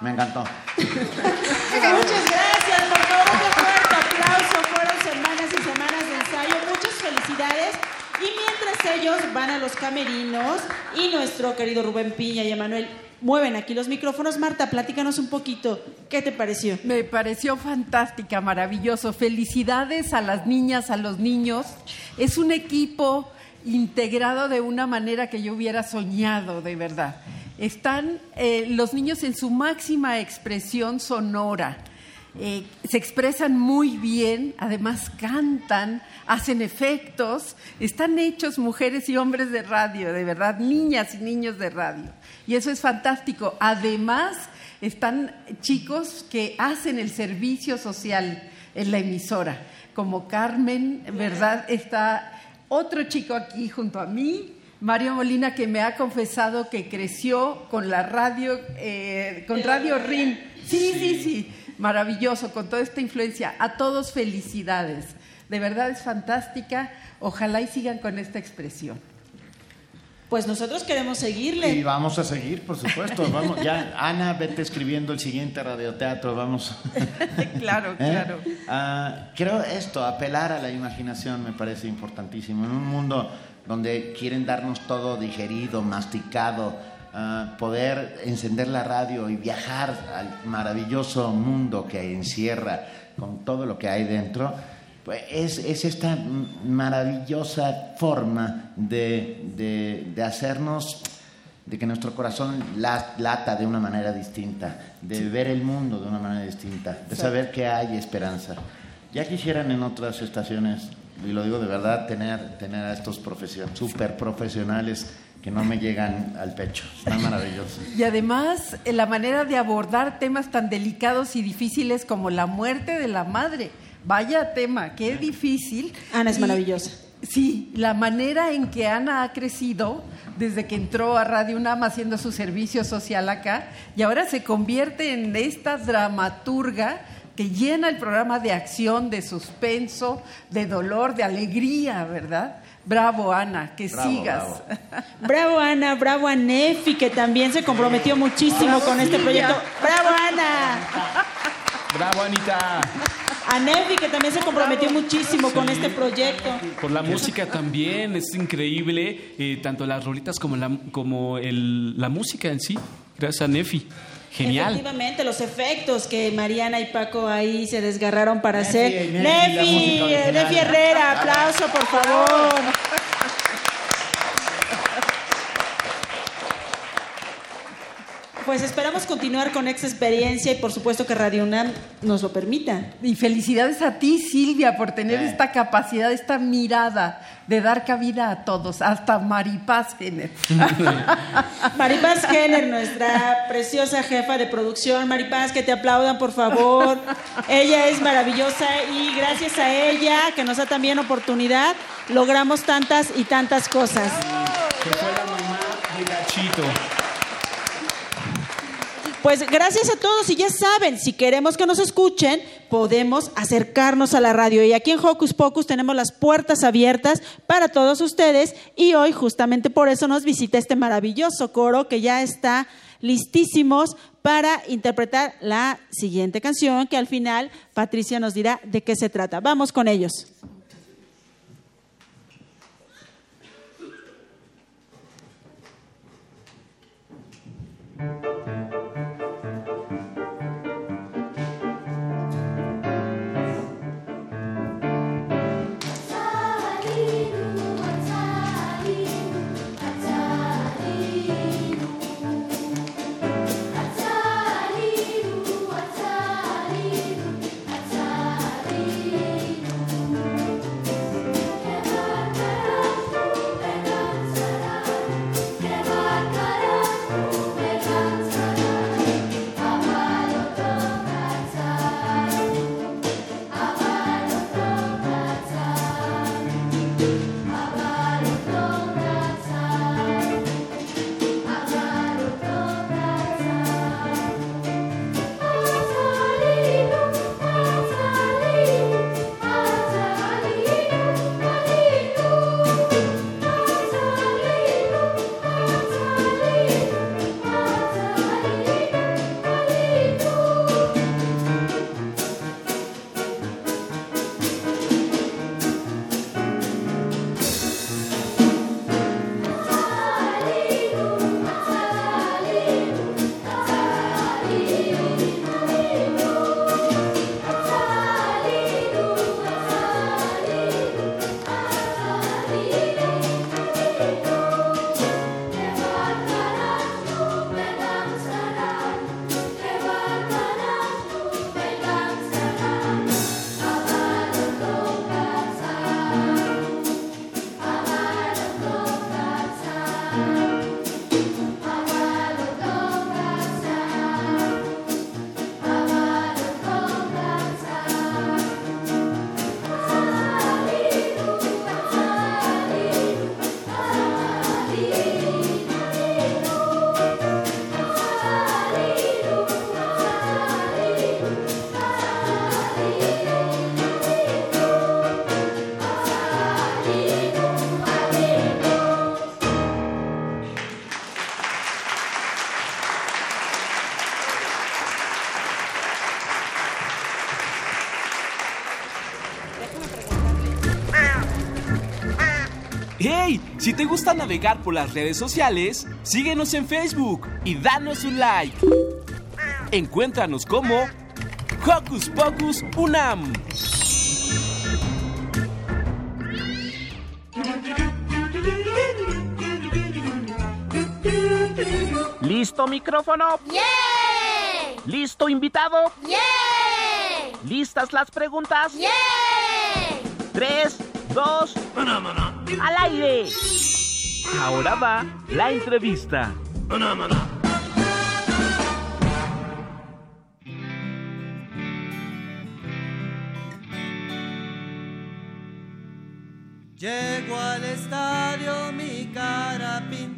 [0.00, 0.42] Me encantó.
[0.76, 4.56] Muchas gracias, por favor, un fuerte aplauso.
[4.74, 6.56] Fueron semanas y semanas de ensayo.
[6.68, 7.76] Muchas felicidades.
[8.18, 10.60] Y mientras ellos van a los camerinos
[10.96, 12.88] y nuestro querido Rubén Piña y Emanuel
[13.20, 15.80] mueven aquí los micrófonos, Marta, platícanos un poquito.
[16.08, 16.80] ¿Qué te pareció?
[16.82, 19.12] Me pareció fantástica, maravilloso.
[19.12, 21.66] Felicidades a las niñas, a los niños.
[22.16, 23.30] Es un equipo
[23.74, 27.16] integrado de una manera que yo hubiera soñado, de verdad.
[27.58, 31.78] Están eh, los niños en su máxima expresión sonora.
[32.40, 39.62] Eh, se expresan muy bien, además cantan, hacen efectos, están hechos mujeres y hombres de
[39.62, 42.12] radio, de verdad, niñas y niños de radio.
[42.46, 43.56] Y eso es fantástico.
[43.58, 44.36] Además,
[44.80, 48.42] están chicos que hacen el servicio social
[48.76, 49.58] en la emisora,
[49.92, 51.64] como Carmen, ¿verdad?
[51.68, 52.37] Está
[52.68, 57.90] otro chico aquí junto a mí, Mario Molina, que me ha confesado que creció con
[57.90, 60.38] la radio, eh, con Radio RIN.
[60.64, 63.54] Sí, sí, sí, maravilloso, con toda esta influencia.
[63.58, 65.06] A todos felicidades.
[65.48, 66.92] De verdad es fantástica.
[67.20, 69.00] Ojalá y sigan con esta expresión.
[70.28, 71.70] Pues nosotros queremos seguirle.
[71.70, 73.26] Y vamos a seguir, por supuesto.
[73.32, 76.76] Vamos, ya, Ana, vete escribiendo el siguiente radioteatro, vamos.
[77.58, 77.96] claro, ¿Eh?
[77.98, 78.38] claro.
[78.68, 82.64] Ah, creo esto, apelar a la imaginación me parece importantísimo.
[82.64, 83.30] En un mundo
[83.66, 86.76] donde quieren darnos todo digerido, masticado,
[87.14, 92.86] ah, poder encender la radio y viajar al maravilloso mundo que encierra
[93.18, 94.54] con todo lo que hay dentro,
[95.12, 96.16] es, es esta
[96.64, 101.02] maravillosa forma de, de, de hacernos,
[101.66, 106.08] de que nuestro corazón la- lata de una manera distinta, de ver el mundo de
[106.08, 108.54] una manera distinta, de saber que hay esperanza.
[109.12, 110.88] Ya quisieran en otras estaciones,
[111.26, 115.78] y lo digo de verdad, tener, tener a estos profesion super profesionales que no me
[115.78, 116.84] llegan al pecho.
[116.98, 117.80] Está maravilloso.
[117.96, 122.98] Y además, eh, la manera de abordar temas tan delicados y difíciles como la muerte
[122.98, 123.70] de la madre.
[124.04, 125.92] Vaya tema, qué difícil.
[126.14, 126.90] Ana es Y- maravillosa.
[127.20, 130.04] Sí, la manera en que Ana ha crecido
[130.38, 135.12] desde que entró a Radio UNAM haciendo su servicio social acá y ahora se convierte
[135.12, 137.00] en esta dramaturga
[137.34, 142.56] que llena el programa de acción, de suspenso, de dolor, de alegría, ¿verdad?
[142.84, 144.44] Bravo, Ana, que Bravo, sigas.
[145.20, 149.54] Bravo Ana, bravo a Nefi, que también se comprometió muchísimo Bravo, con este proyecto.
[149.82, 150.78] Bravo Ana.
[151.98, 152.80] Bravo, Anita.
[153.50, 156.50] A Nefi, que también se comprometió muchísimo con este proyecto.
[156.80, 162.08] Por la música también, es increíble, eh, tanto las rolitas como, la, como el- la
[162.08, 162.78] música en sí.
[163.18, 163.86] Gracias a Nefi.
[164.30, 164.74] Genial.
[164.74, 169.10] Efectivamente, los efectos que Mariana y Paco ahí se desgarraron para Nefi, hacer.
[169.10, 170.32] Nefi, Nefi.
[170.32, 172.54] Nefi Herrera, aplauso por favor.
[178.48, 181.70] Pues esperamos continuar con esta experiencia y por supuesto que Radio UNAM
[182.00, 182.80] nos lo permita.
[183.02, 188.46] Y felicidades a ti, Silvia, por tener esta capacidad, esta mirada de dar cabida a
[188.46, 190.30] todos, hasta Maripaz Jenner.
[191.76, 195.06] Maripaz Jenner, nuestra preciosa jefa de producción.
[195.08, 196.96] Maripaz, que te aplaudan, por favor.
[197.50, 201.76] Ella es maravillosa y gracias a ella, que nos da también oportunidad,
[202.08, 204.10] logramos tantas y tantas cosas.
[204.82, 205.58] Que fue la mamá
[205.98, 206.62] de Gachito.
[209.22, 212.40] Pues gracias a todos y ya saben, si queremos que nos escuchen,
[212.70, 214.62] podemos acercarnos a la radio.
[214.62, 219.70] Y aquí en Hocus Pocus tenemos las puertas abiertas para todos ustedes y hoy justamente
[219.70, 222.68] por eso nos visita este maravilloso coro que ya está
[223.00, 229.10] listísimos para interpretar la siguiente canción que al final Patricia nos dirá de qué se
[229.10, 229.40] trata.
[229.40, 230.28] Vamos con ellos.
[383.68, 388.56] Si te gusta navegar por las redes sociales, síguenos en Facebook y danos un like.
[389.72, 390.88] Encuéntranos como
[391.66, 393.30] Hocus Pocus Unam.
[402.22, 403.38] ¿Listo micrófono?
[403.52, 404.80] ¡Yeah!
[404.86, 405.92] ¿Listo invitado?
[406.06, 407.38] ¡Yeah!
[407.44, 408.72] ¿Listas las preguntas?
[408.72, 408.88] ¡Yeah!
[410.32, 410.78] Tres,
[411.12, 411.54] dos,
[412.60, 413.28] al aire.
[414.36, 416.34] Ahora va la entrevista.
[426.76, 430.17] Llego al estadio mi cara pintada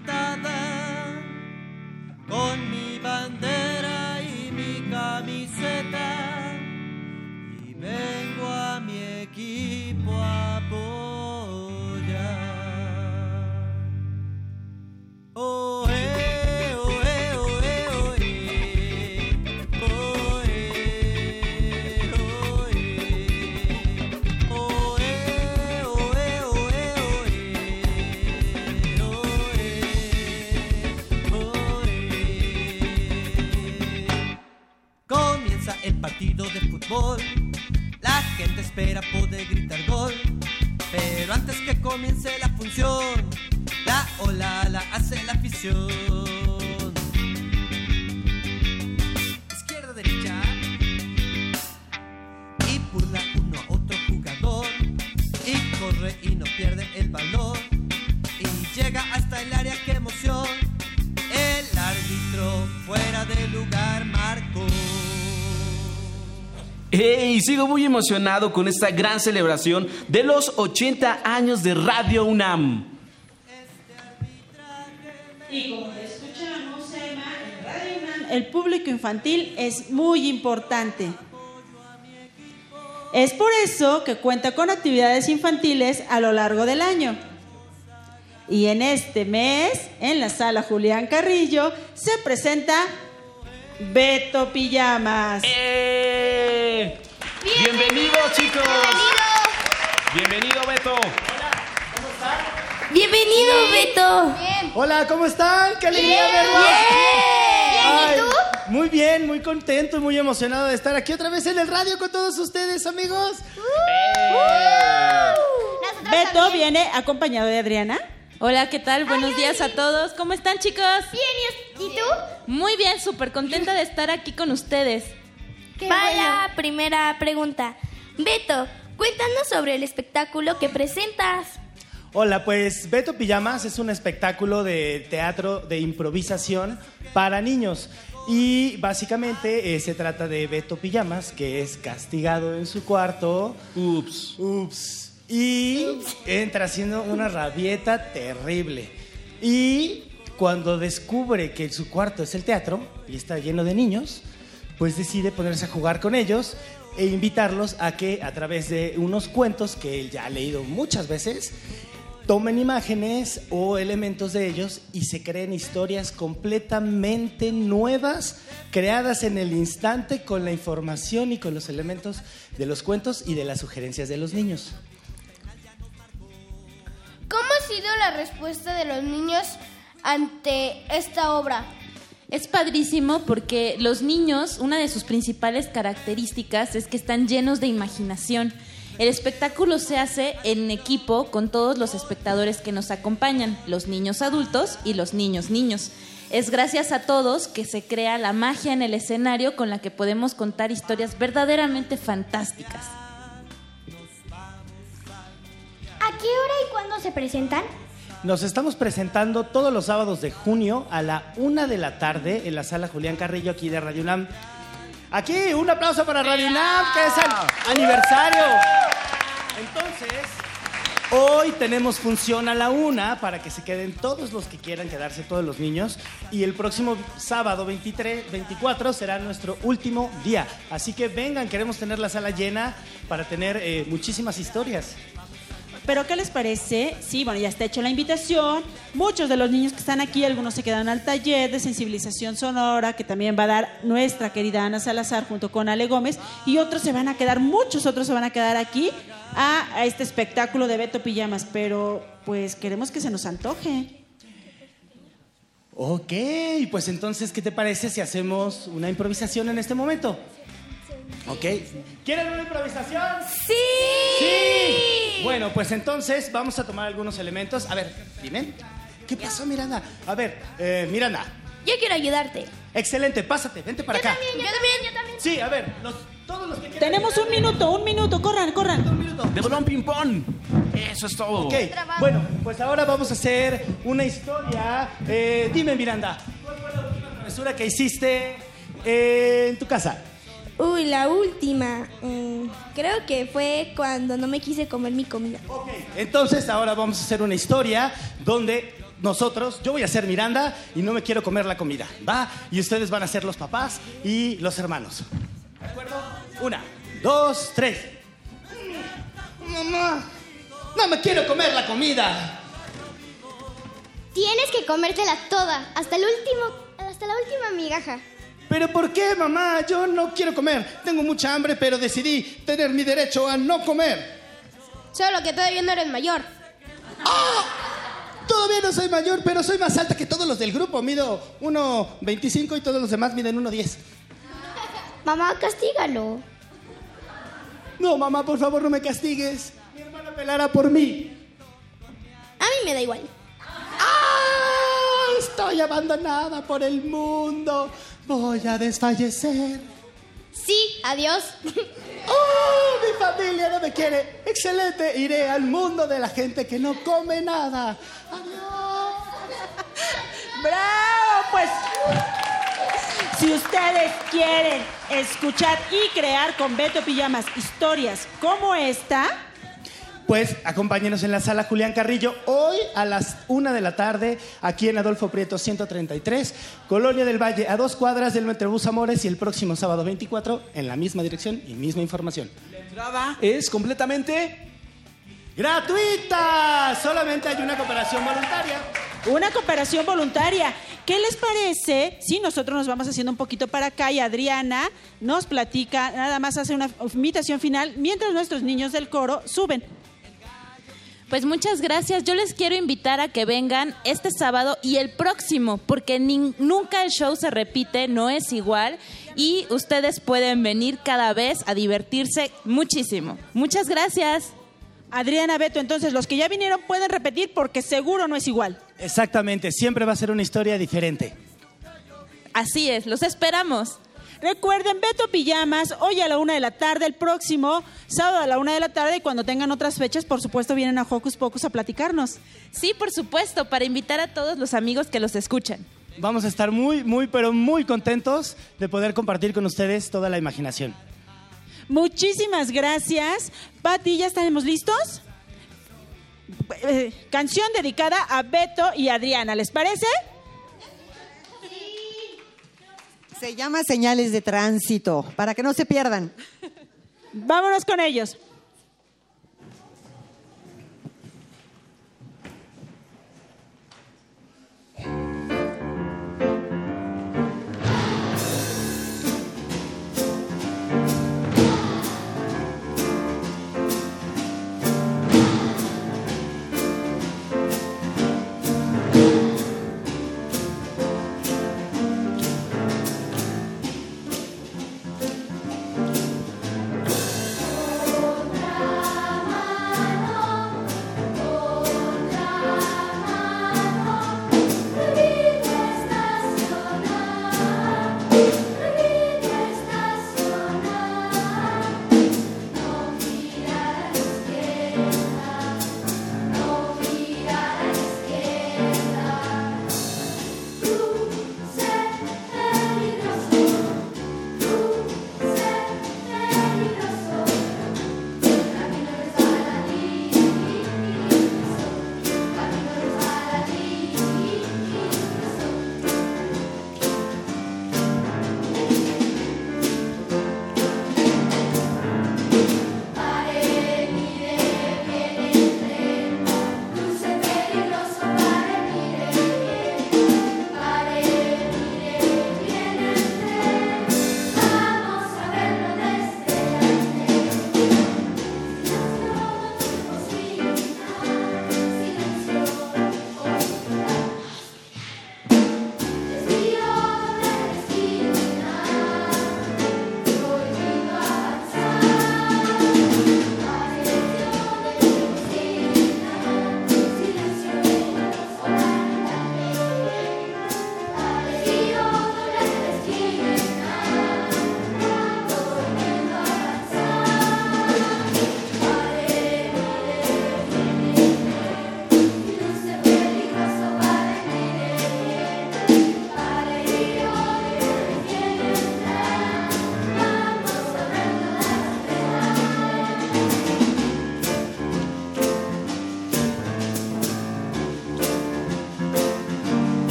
[41.30, 43.14] Antes que comience la función,
[43.86, 45.88] la ola la hace la afición.
[49.52, 50.34] Izquierda, derecha.
[52.68, 54.66] Y burla uno a otro jugador.
[55.46, 57.56] Y corre y no pierde el valor.
[58.40, 60.48] Y llega hasta el área, qué emoción.
[61.32, 64.66] El árbitro fuera de lugar marcó.
[66.92, 67.40] ¡Hey!
[67.40, 72.84] Sigo muy emocionado con esta gran celebración de los 80 años de Radio UNAM.
[75.48, 81.06] Y como escuchamos, Emma, en Radio UNAM, el público infantil es muy importante.
[83.12, 87.16] Es por eso que cuenta con actividades infantiles a lo largo del año.
[88.48, 92.74] Y en este mes, en la sala Julián Carrillo, se presenta
[93.80, 95.42] Beto Pijamas.
[95.44, 96.98] ¡Eh!
[97.42, 98.62] ¡Bienvenido, chicos!
[100.14, 100.96] ¡Bienvenido, Beto!
[102.90, 104.34] Bienvenido, Beto.
[104.74, 105.78] Hola, ¿cómo están?
[105.80, 106.32] ¡Qué alegría Bien.
[106.32, 106.64] verlos!
[107.72, 108.10] Bien.
[108.10, 108.26] ¿Y tú?
[108.66, 111.98] Muy bien, muy contento y muy emocionado de estar aquí otra vez en el radio
[111.98, 113.38] con todos ustedes, amigos.
[116.10, 117.98] Beto viene acompañado de Adriana.
[118.42, 119.04] Hola, ¿qué tal?
[119.04, 120.14] Buenos días a todos.
[120.14, 120.82] ¿Cómo están, chicos?
[121.12, 122.04] Bien, ¿y tú?
[122.46, 125.04] Muy bien, súper contenta de estar aquí con ustedes.
[125.86, 127.76] Vaya, primera pregunta.
[128.16, 131.48] Beto, cuéntanos sobre el espectáculo que presentas.
[132.14, 136.80] Hola, pues Beto Pijamas es un espectáculo de teatro de improvisación
[137.12, 137.90] para niños.
[138.26, 143.54] Y básicamente eh, se trata de Beto Pijamas, que es castigado en su cuarto.
[143.76, 144.38] Ups.
[144.38, 144.99] Ups.
[145.30, 145.86] Y
[146.26, 148.90] entra haciendo una rabieta terrible.
[149.40, 150.02] Y
[150.36, 154.22] cuando descubre que su cuarto es el teatro y está lleno de niños,
[154.76, 156.56] pues decide ponerse a jugar con ellos
[156.98, 161.06] e invitarlos a que a través de unos cuentos que él ya ha leído muchas
[161.06, 161.52] veces,
[162.26, 168.40] tomen imágenes o elementos de ellos y se creen historias completamente nuevas,
[168.72, 172.22] creadas en el instante con la información y con los elementos
[172.58, 174.72] de los cuentos y de las sugerencias de los niños.
[177.30, 179.46] ¿Cómo ha sido la respuesta de los niños
[180.02, 181.64] ante esta obra?
[182.28, 187.68] Es padrísimo porque los niños, una de sus principales características es que están llenos de
[187.68, 188.52] imaginación.
[188.98, 194.22] El espectáculo se hace en equipo con todos los espectadores que nos acompañan, los niños
[194.22, 195.92] adultos y los niños niños.
[196.30, 199.92] Es gracias a todos que se crea la magia en el escenario con la que
[199.92, 202.86] podemos contar historias verdaderamente fantásticas.
[206.20, 207.62] Qué hora y cuándo se presentan?
[208.22, 212.54] Nos estamos presentando todos los sábados de junio a la una de la tarde en
[212.54, 214.28] la sala Julián Carrillo aquí de Radio UNAM.
[215.10, 218.44] Aquí, un aplauso para Radio UNAM, que es el aniversario.
[219.58, 220.28] Entonces,
[221.10, 225.22] hoy tenemos función a la una para que se queden todos los que quieran quedarse,
[225.22, 225.98] todos los niños.
[226.30, 230.46] Y el próximo sábado 23, 24 será nuestro último día.
[230.70, 232.74] Así que vengan, queremos tener la sala llena
[233.08, 234.94] para tener eh, muchísimas historias.
[235.90, 236.94] Pero ¿qué les parece?
[237.04, 238.62] Sí, bueno, ya está hecho la invitación.
[238.94, 242.92] Muchos de los niños que están aquí, algunos se quedan al taller de sensibilización sonora
[242.92, 246.20] que también va a dar nuestra querida Ana Salazar junto con Ale Gómez.
[246.46, 248.92] Y otros se van a quedar, muchos otros se van a quedar aquí
[249.34, 251.44] a, a este espectáculo de Beto Pijamas.
[251.52, 254.04] Pero pues queremos que se nos antoje.
[255.74, 256.12] Ok,
[256.70, 260.16] pues entonces, ¿qué te parece si hacemos una improvisación en este momento?
[261.28, 261.44] Ok.
[262.04, 263.02] ¿Quieren una improvisación?
[263.46, 263.52] ¡Sí!
[264.18, 265.22] ¡Sí!
[265.22, 267.70] Bueno, pues entonces vamos a tomar algunos elementos.
[267.70, 268.52] A ver, dime.
[269.06, 269.82] ¿Qué pasó, Miranda?
[270.06, 271.24] A ver, eh, Miranda.
[271.66, 272.46] Yo quiero ayudarte.
[272.72, 274.16] Excelente, pásate, vente para acá.
[274.20, 274.52] Yo también,
[274.84, 275.16] yo también.
[275.20, 275.94] Sí, a ver, los-
[276.26, 276.78] todos los que quieran.
[276.90, 279.34] Tenemos un minuto, un minuto, corran, corran.
[279.34, 280.22] De balón ping-pong.
[280.74, 281.48] Eso es todo.
[281.48, 281.54] Ok,
[281.98, 284.88] bueno, pues ahora vamos a hacer una historia.
[285.08, 288.36] Eh, dime, Miranda, ¿cuál fue la última travesura que hiciste
[288.84, 290.02] eh, en tu casa?
[290.60, 291.88] Uy, la última.
[292.02, 295.38] mm, creo que fue cuando no me quise comer mi comida.
[295.96, 297.90] Entonces ahora vamos a hacer una historia
[298.24, 302.30] donde nosotros, yo voy a ser Miranda y no me quiero comer la comida, ¿va?
[302.50, 305.04] Y ustedes van a ser los papás y los hermanos.
[305.58, 305.96] ¿De acuerdo?
[306.42, 306.62] Una,
[307.02, 307.78] dos, tres.
[309.46, 310.04] Mamá,
[310.76, 312.38] no me quiero comer la comida.
[314.12, 317.98] Tienes que comértela toda, hasta el último, hasta la última migaja.
[318.50, 319.64] ¿Pero por qué, mamá?
[319.64, 320.82] Yo no quiero comer.
[320.84, 324.20] Tengo mucha hambre, pero decidí tener mi derecho a no comer.
[324.90, 326.20] Solo que todavía no eres mayor.
[328.26, 330.82] Todavía no soy mayor, pero soy más alta que todos los del grupo.
[330.82, 333.76] Mido 1,25 y todos los demás miden 1,10.
[335.04, 336.20] Mamá, castígalo.
[337.78, 339.52] No, mamá, por favor, no me castigues.
[339.76, 341.16] Mi hermana pelará por mí.
[342.40, 343.00] A mí me da igual.
[343.38, 344.10] ¡Ah!
[345.20, 347.70] Estoy abandonada por el mundo.
[348.10, 349.60] Voy a desfallecer.
[350.32, 351.22] Sí, adiós.
[352.08, 352.84] ¡Oh!
[352.84, 354.22] Mi familia no me quiere.
[354.26, 354.98] Excelente.
[354.98, 357.78] Iré al mundo de la gente que no come nada.
[360.42, 361.26] ¡Bravo!
[361.30, 361.50] Pues
[363.20, 364.60] Si ustedes quieren
[364.90, 369.06] escuchar y crear con Beto Pijamas historias como esta,
[370.10, 374.68] Pues acompáñenos en la sala Julián Carrillo hoy a las una de la tarde, aquí
[374.68, 376.34] en Adolfo Prieto 133,
[376.68, 380.66] Colonia del Valle, a dos cuadras del Metrobús Amores y el próximo sábado 24 en
[380.66, 382.28] la misma dirección y misma información.
[382.50, 384.50] La entrada es completamente
[385.36, 386.76] ¡Gratuita!
[386.82, 388.58] Solamente hay una cooperación voluntaria.
[389.06, 390.52] una cooperación voluntaria.
[390.84, 394.70] ¿Qué les parece si nosotros nos vamos haciendo un poquito para acá y Adriana
[395.00, 399.62] nos platica, nada más hace una invitación final mientras nuestros niños del coro suben?
[401.10, 402.04] Pues muchas gracias.
[402.04, 406.90] Yo les quiero invitar a que vengan este sábado y el próximo, porque nunca el
[406.90, 408.78] show se repite, no es igual.
[409.16, 413.18] Y ustedes pueden venir cada vez a divertirse muchísimo.
[413.34, 414.32] Muchas gracias.
[414.92, 418.60] Adriana Beto, entonces los que ya vinieron pueden repetir porque seguro no es igual.
[418.78, 421.12] Exactamente, siempre va a ser una historia diferente.
[422.32, 423.80] Así es, los esperamos.
[424.22, 428.38] Recuerden, Beto Pijamas, hoy a la una de la tarde, el próximo sábado a la
[428.38, 431.44] una de la tarde, y cuando tengan otras fechas, por supuesto, vienen a Hocus Pocus
[431.46, 432.18] a platicarnos.
[432.50, 435.64] Sí, por supuesto, para invitar a todos los amigos que los escuchan.
[435.96, 440.18] Vamos a estar muy, muy, pero muy contentos de poder compartir con ustedes toda la
[440.18, 440.74] imaginación.
[441.68, 443.32] Muchísimas gracias.
[443.62, 445.00] Pati, ¿ya estamos listos?
[446.62, 449.86] Eh, canción dedicada a Beto y Adriana, ¿les parece?
[453.20, 456.10] Se llama Señales de Tránsito, para que no se pierdan.
[457.12, 458.16] Vámonos con ellos.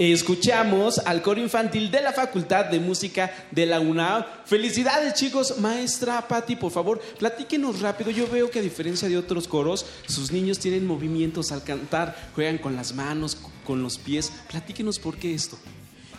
[0.00, 4.24] escuchamos al coro infantil de la Facultad de Música de la UNAM.
[4.46, 8.10] Felicidades chicos, maestra Patti, por favor, platíquenos rápido.
[8.10, 12.56] Yo veo que a diferencia de otros coros, sus niños tienen movimientos al cantar, juegan
[12.56, 13.36] con las manos,
[13.66, 14.32] con los pies.
[14.48, 15.58] Platíquenos por qué esto.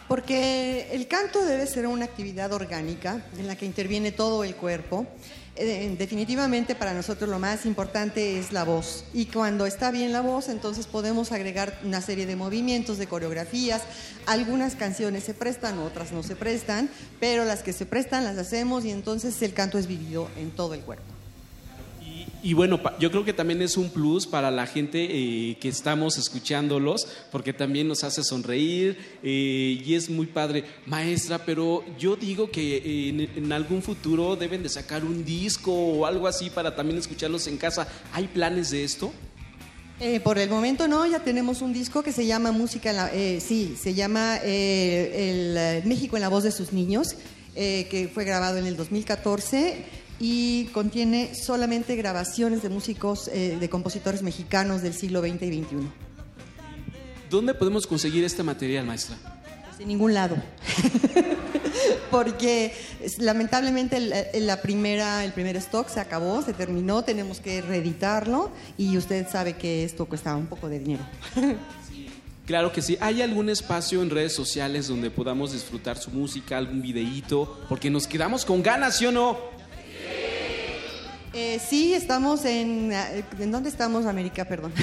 [0.08, 5.08] Porque el canto debe ser una actividad orgánica en la que interviene todo el cuerpo.
[5.58, 9.04] Eh, definitivamente para nosotros lo más importante es la voz.
[9.14, 13.82] Y cuando está bien la voz, entonces podemos agregar una serie de movimientos, de coreografías.
[14.26, 18.86] Algunas canciones se prestan, otras no se prestan, pero las que se prestan las hacemos
[18.86, 21.21] y entonces el canto es vivido en todo el cuerpo.
[22.44, 26.18] Y bueno, yo creo que también es un plus para la gente eh, que estamos
[26.18, 30.64] escuchándolos, porque también nos hace sonreír eh, y es muy padre.
[30.88, 36.06] Maestra, pero yo digo que eh, en, algún futuro deben de sacar un disco o
[36.08, 37.88] algo así para también escucharlos en casa.
[38.12, 39.14] ¿Hay planes de esto?
[40.24, 44.40] Por el momento no, ya tenemos un disco que se llama Música sí, se llama
[44.44, 47.16] México en la voz de sus niños,
[47.54, 54.22] que fue grabado en el 2014 y contiene solamente grabaciones de músicos, eh, de compositores
[54.22, 55.78] mexicanos del siglo XX y XXI.
[57.30, 59.16] ¿Dónde podemos conseguir este material, maestra?
[59.80, 60.36] De ningún lado.
[62.12, 62.74] Porque
[63.18, 68.98] lamentablemente el- la primera, el primer stock se acabó, se terminó, tenemos que reeditarlo y
[68.98, 71.04] usted sabe que esto cuesta un poco de dinero.
[72.48, 72.98] Claro que sí.
[73.00, 77.62] ¿Hay algún espacio en redes sociales donde podamos disfrutar su música, algún videíto?
[77.70, 79.38] Porque nos quedamos con ganas, ¿sí o no?
[81.34, 82.92] Eh, sí, estamos en...
[82.92, 84.46] eh, ¿En dónde estamos, América?
[84.46, 84.74] Perdón.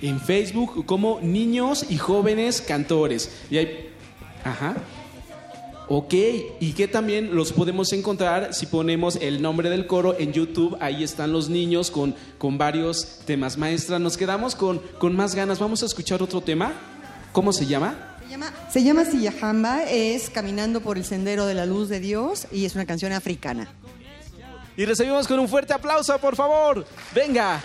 [0.00, 3.32] En Facebook como Niños y Jóvenes Cantores.
[3.50, 3.90] Y hay...
[4.44, 4.76] Ajá.
[5.88, 6.14] Ok,
[6.60, 10.76] y que también los podemos encontrar si ponemos el nombre del coro en YouTube.
[10.80, 13.56] Ahí están los niños con, con varios temas.
[13.56, 15.58] Maestra, nos quedamos con, con más ganas.
[15.58, 16.74] Vamos a escuchar otro tema.
[17.32, 18.07] ¿Cómo se llama?
[18.28, 22.66] Se llama, se llama es Caminando por el Sendero de la Luz de Dios y
[22.66, 23.68] es una canción africana.
[24.76, 26.86] Y recibimos con un fuerte aplauso, por favor.
[27.14, 27.62] Venga.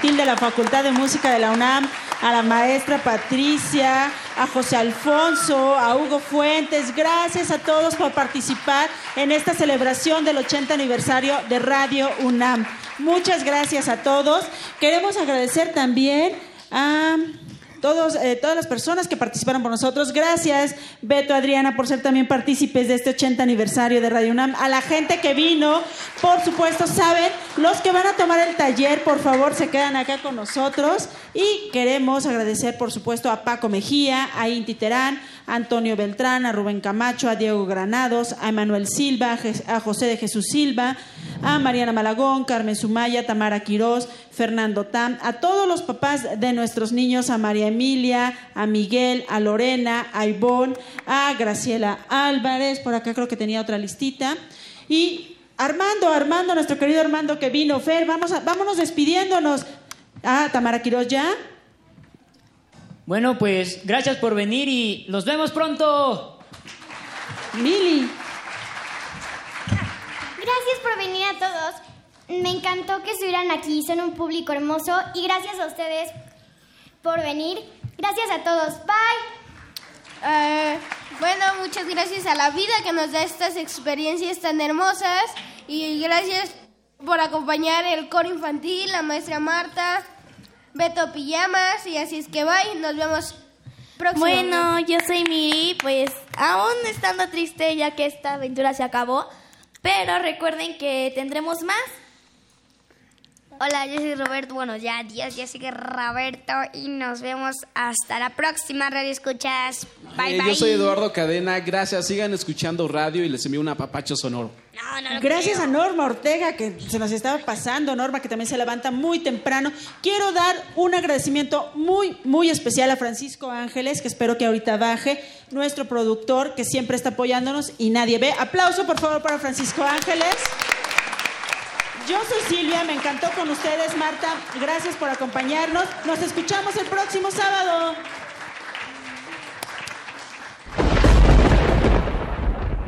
[0.00, 1.86] De la Facultad de Música de la UNAM,
[2.22, 6.96] a la maestra Patricia, a José Alfonso, a Hugo Fuentes.
[6.96, 12.66] Gracias a todos por participar en esta celebración del 80 aniversario de Radio UNAM.
[12.98, 14.46] Muchas gracias a todos.
[14.80, 16.32] Queremos agradecer también
[16.70, 17.16] a
[17.80, 20.12] todos, eh, todas las personas que participaron por nosotros.
[20.12, 24.54] Gracias, Beto, Adriana, por ser también partícipes de este 80 aniversario de Radio UNAM.
[24.58, 25.80] A la gente que vino,
[26.20, 30.18] por supuesto, saben, los que van a tomar el taller, por favor, se quedan acá
[30.18, 31.08] con nosotros.
[31.34, 36.52] Y queremos agradecer, por supuesto, a Paco Mejía, a Inti Terán, a Antonio Beltrán, a
[36.52, 39.36] Rubén Camacho, a Diego Granados, a Emanuel Silva,
[39.66, 40.96] a José de Jesús Silva,
[41.42, 46.92] a Mariana Malagón, Carmen Sumaya, Tamara Quirós, Fernando Tam, a todos los papás de nuestros
[46.92, 50.74] niños, a María Emilia, a Miguel, a Lorena, a Ivonne,
[51.06, 54.36] a Graciela Álvarez, por acá creo que tenía otra listita,
[54.88, 59.66] y Armando, Armando, nuestro querido Armando que vino, Fer, vamos a, vámonos despidiéndonos.
[60.22, 61.24] Ah, Tamara Quirós ya.
[63.10, 66.38] Bueno, pues gracias por venir y nos vemos pronto.
[67.54, 68.08] Mili.
[70.36, 71.74] Gracias por venir a todos.
[72.28, 76.12] Me encantó que estuvieran aquí, son un público hermoso y gracias a ustedes
[77.02, 77.58] por venir.
[77.98, 78.74] Gracias a todos.
[78.86, 80.32] Bye.
[80.32, 80.78] Eh,
[81.18, 85.24] bueno, muchas gracias a la vida que nos da estas experiencias tan hermosas
[85.66, 86.52] y gracias
[87.04, 90.06] por acompañar el coro infantil, la maestra Marta,
[90.74, 93.34] Beto Pijamas y así es que bye, nos vemos
[93.98, 94.20] próximo.
[94.26, 99.28] Bueno, yo soy Miri, pues aún estando triste ya que esta aventura se acabó,
[99.82, 101.76] pero recuerden que tendremos más.
[103.62, 104.54] Hola, yo soy Roberto.
[104.54, 109.86] Bueno, ya adiós, yo soy Roberto y nos vemos hasta la próxima Radio Escuchas.
[110.16, 110.46] Bye, Eh, bye.
[110.48, 114.50] yo soy Eduardo Cadena, gracias, sigan escuchando radio y les envío un apapacho sonoro.
[115.20, 119.18] Gracias a Norma Ortega, que se nos estaba pasando, Norma, que también se levanta muy
[119.18, 119.72] temprano.
[120.02, 125.22] Quiero dar un agradecimiento muy, muy especial a Francisco Ángeles, que espero que ahorita baje,
[125.50, 128.32] nuestro productor, que siempre está apoyándonos y nadie ve.
[128.38, 130.34] Aplauso, por favor, para Francisco Ángeles.
[132.08, 134.34] Yo soy Silvia, me encantó con ustedes, Marta.
[134.60, 135.84] Gracias por acompañarnos.
[136.06, 137.94] Nos escuchamos el próximo sábado.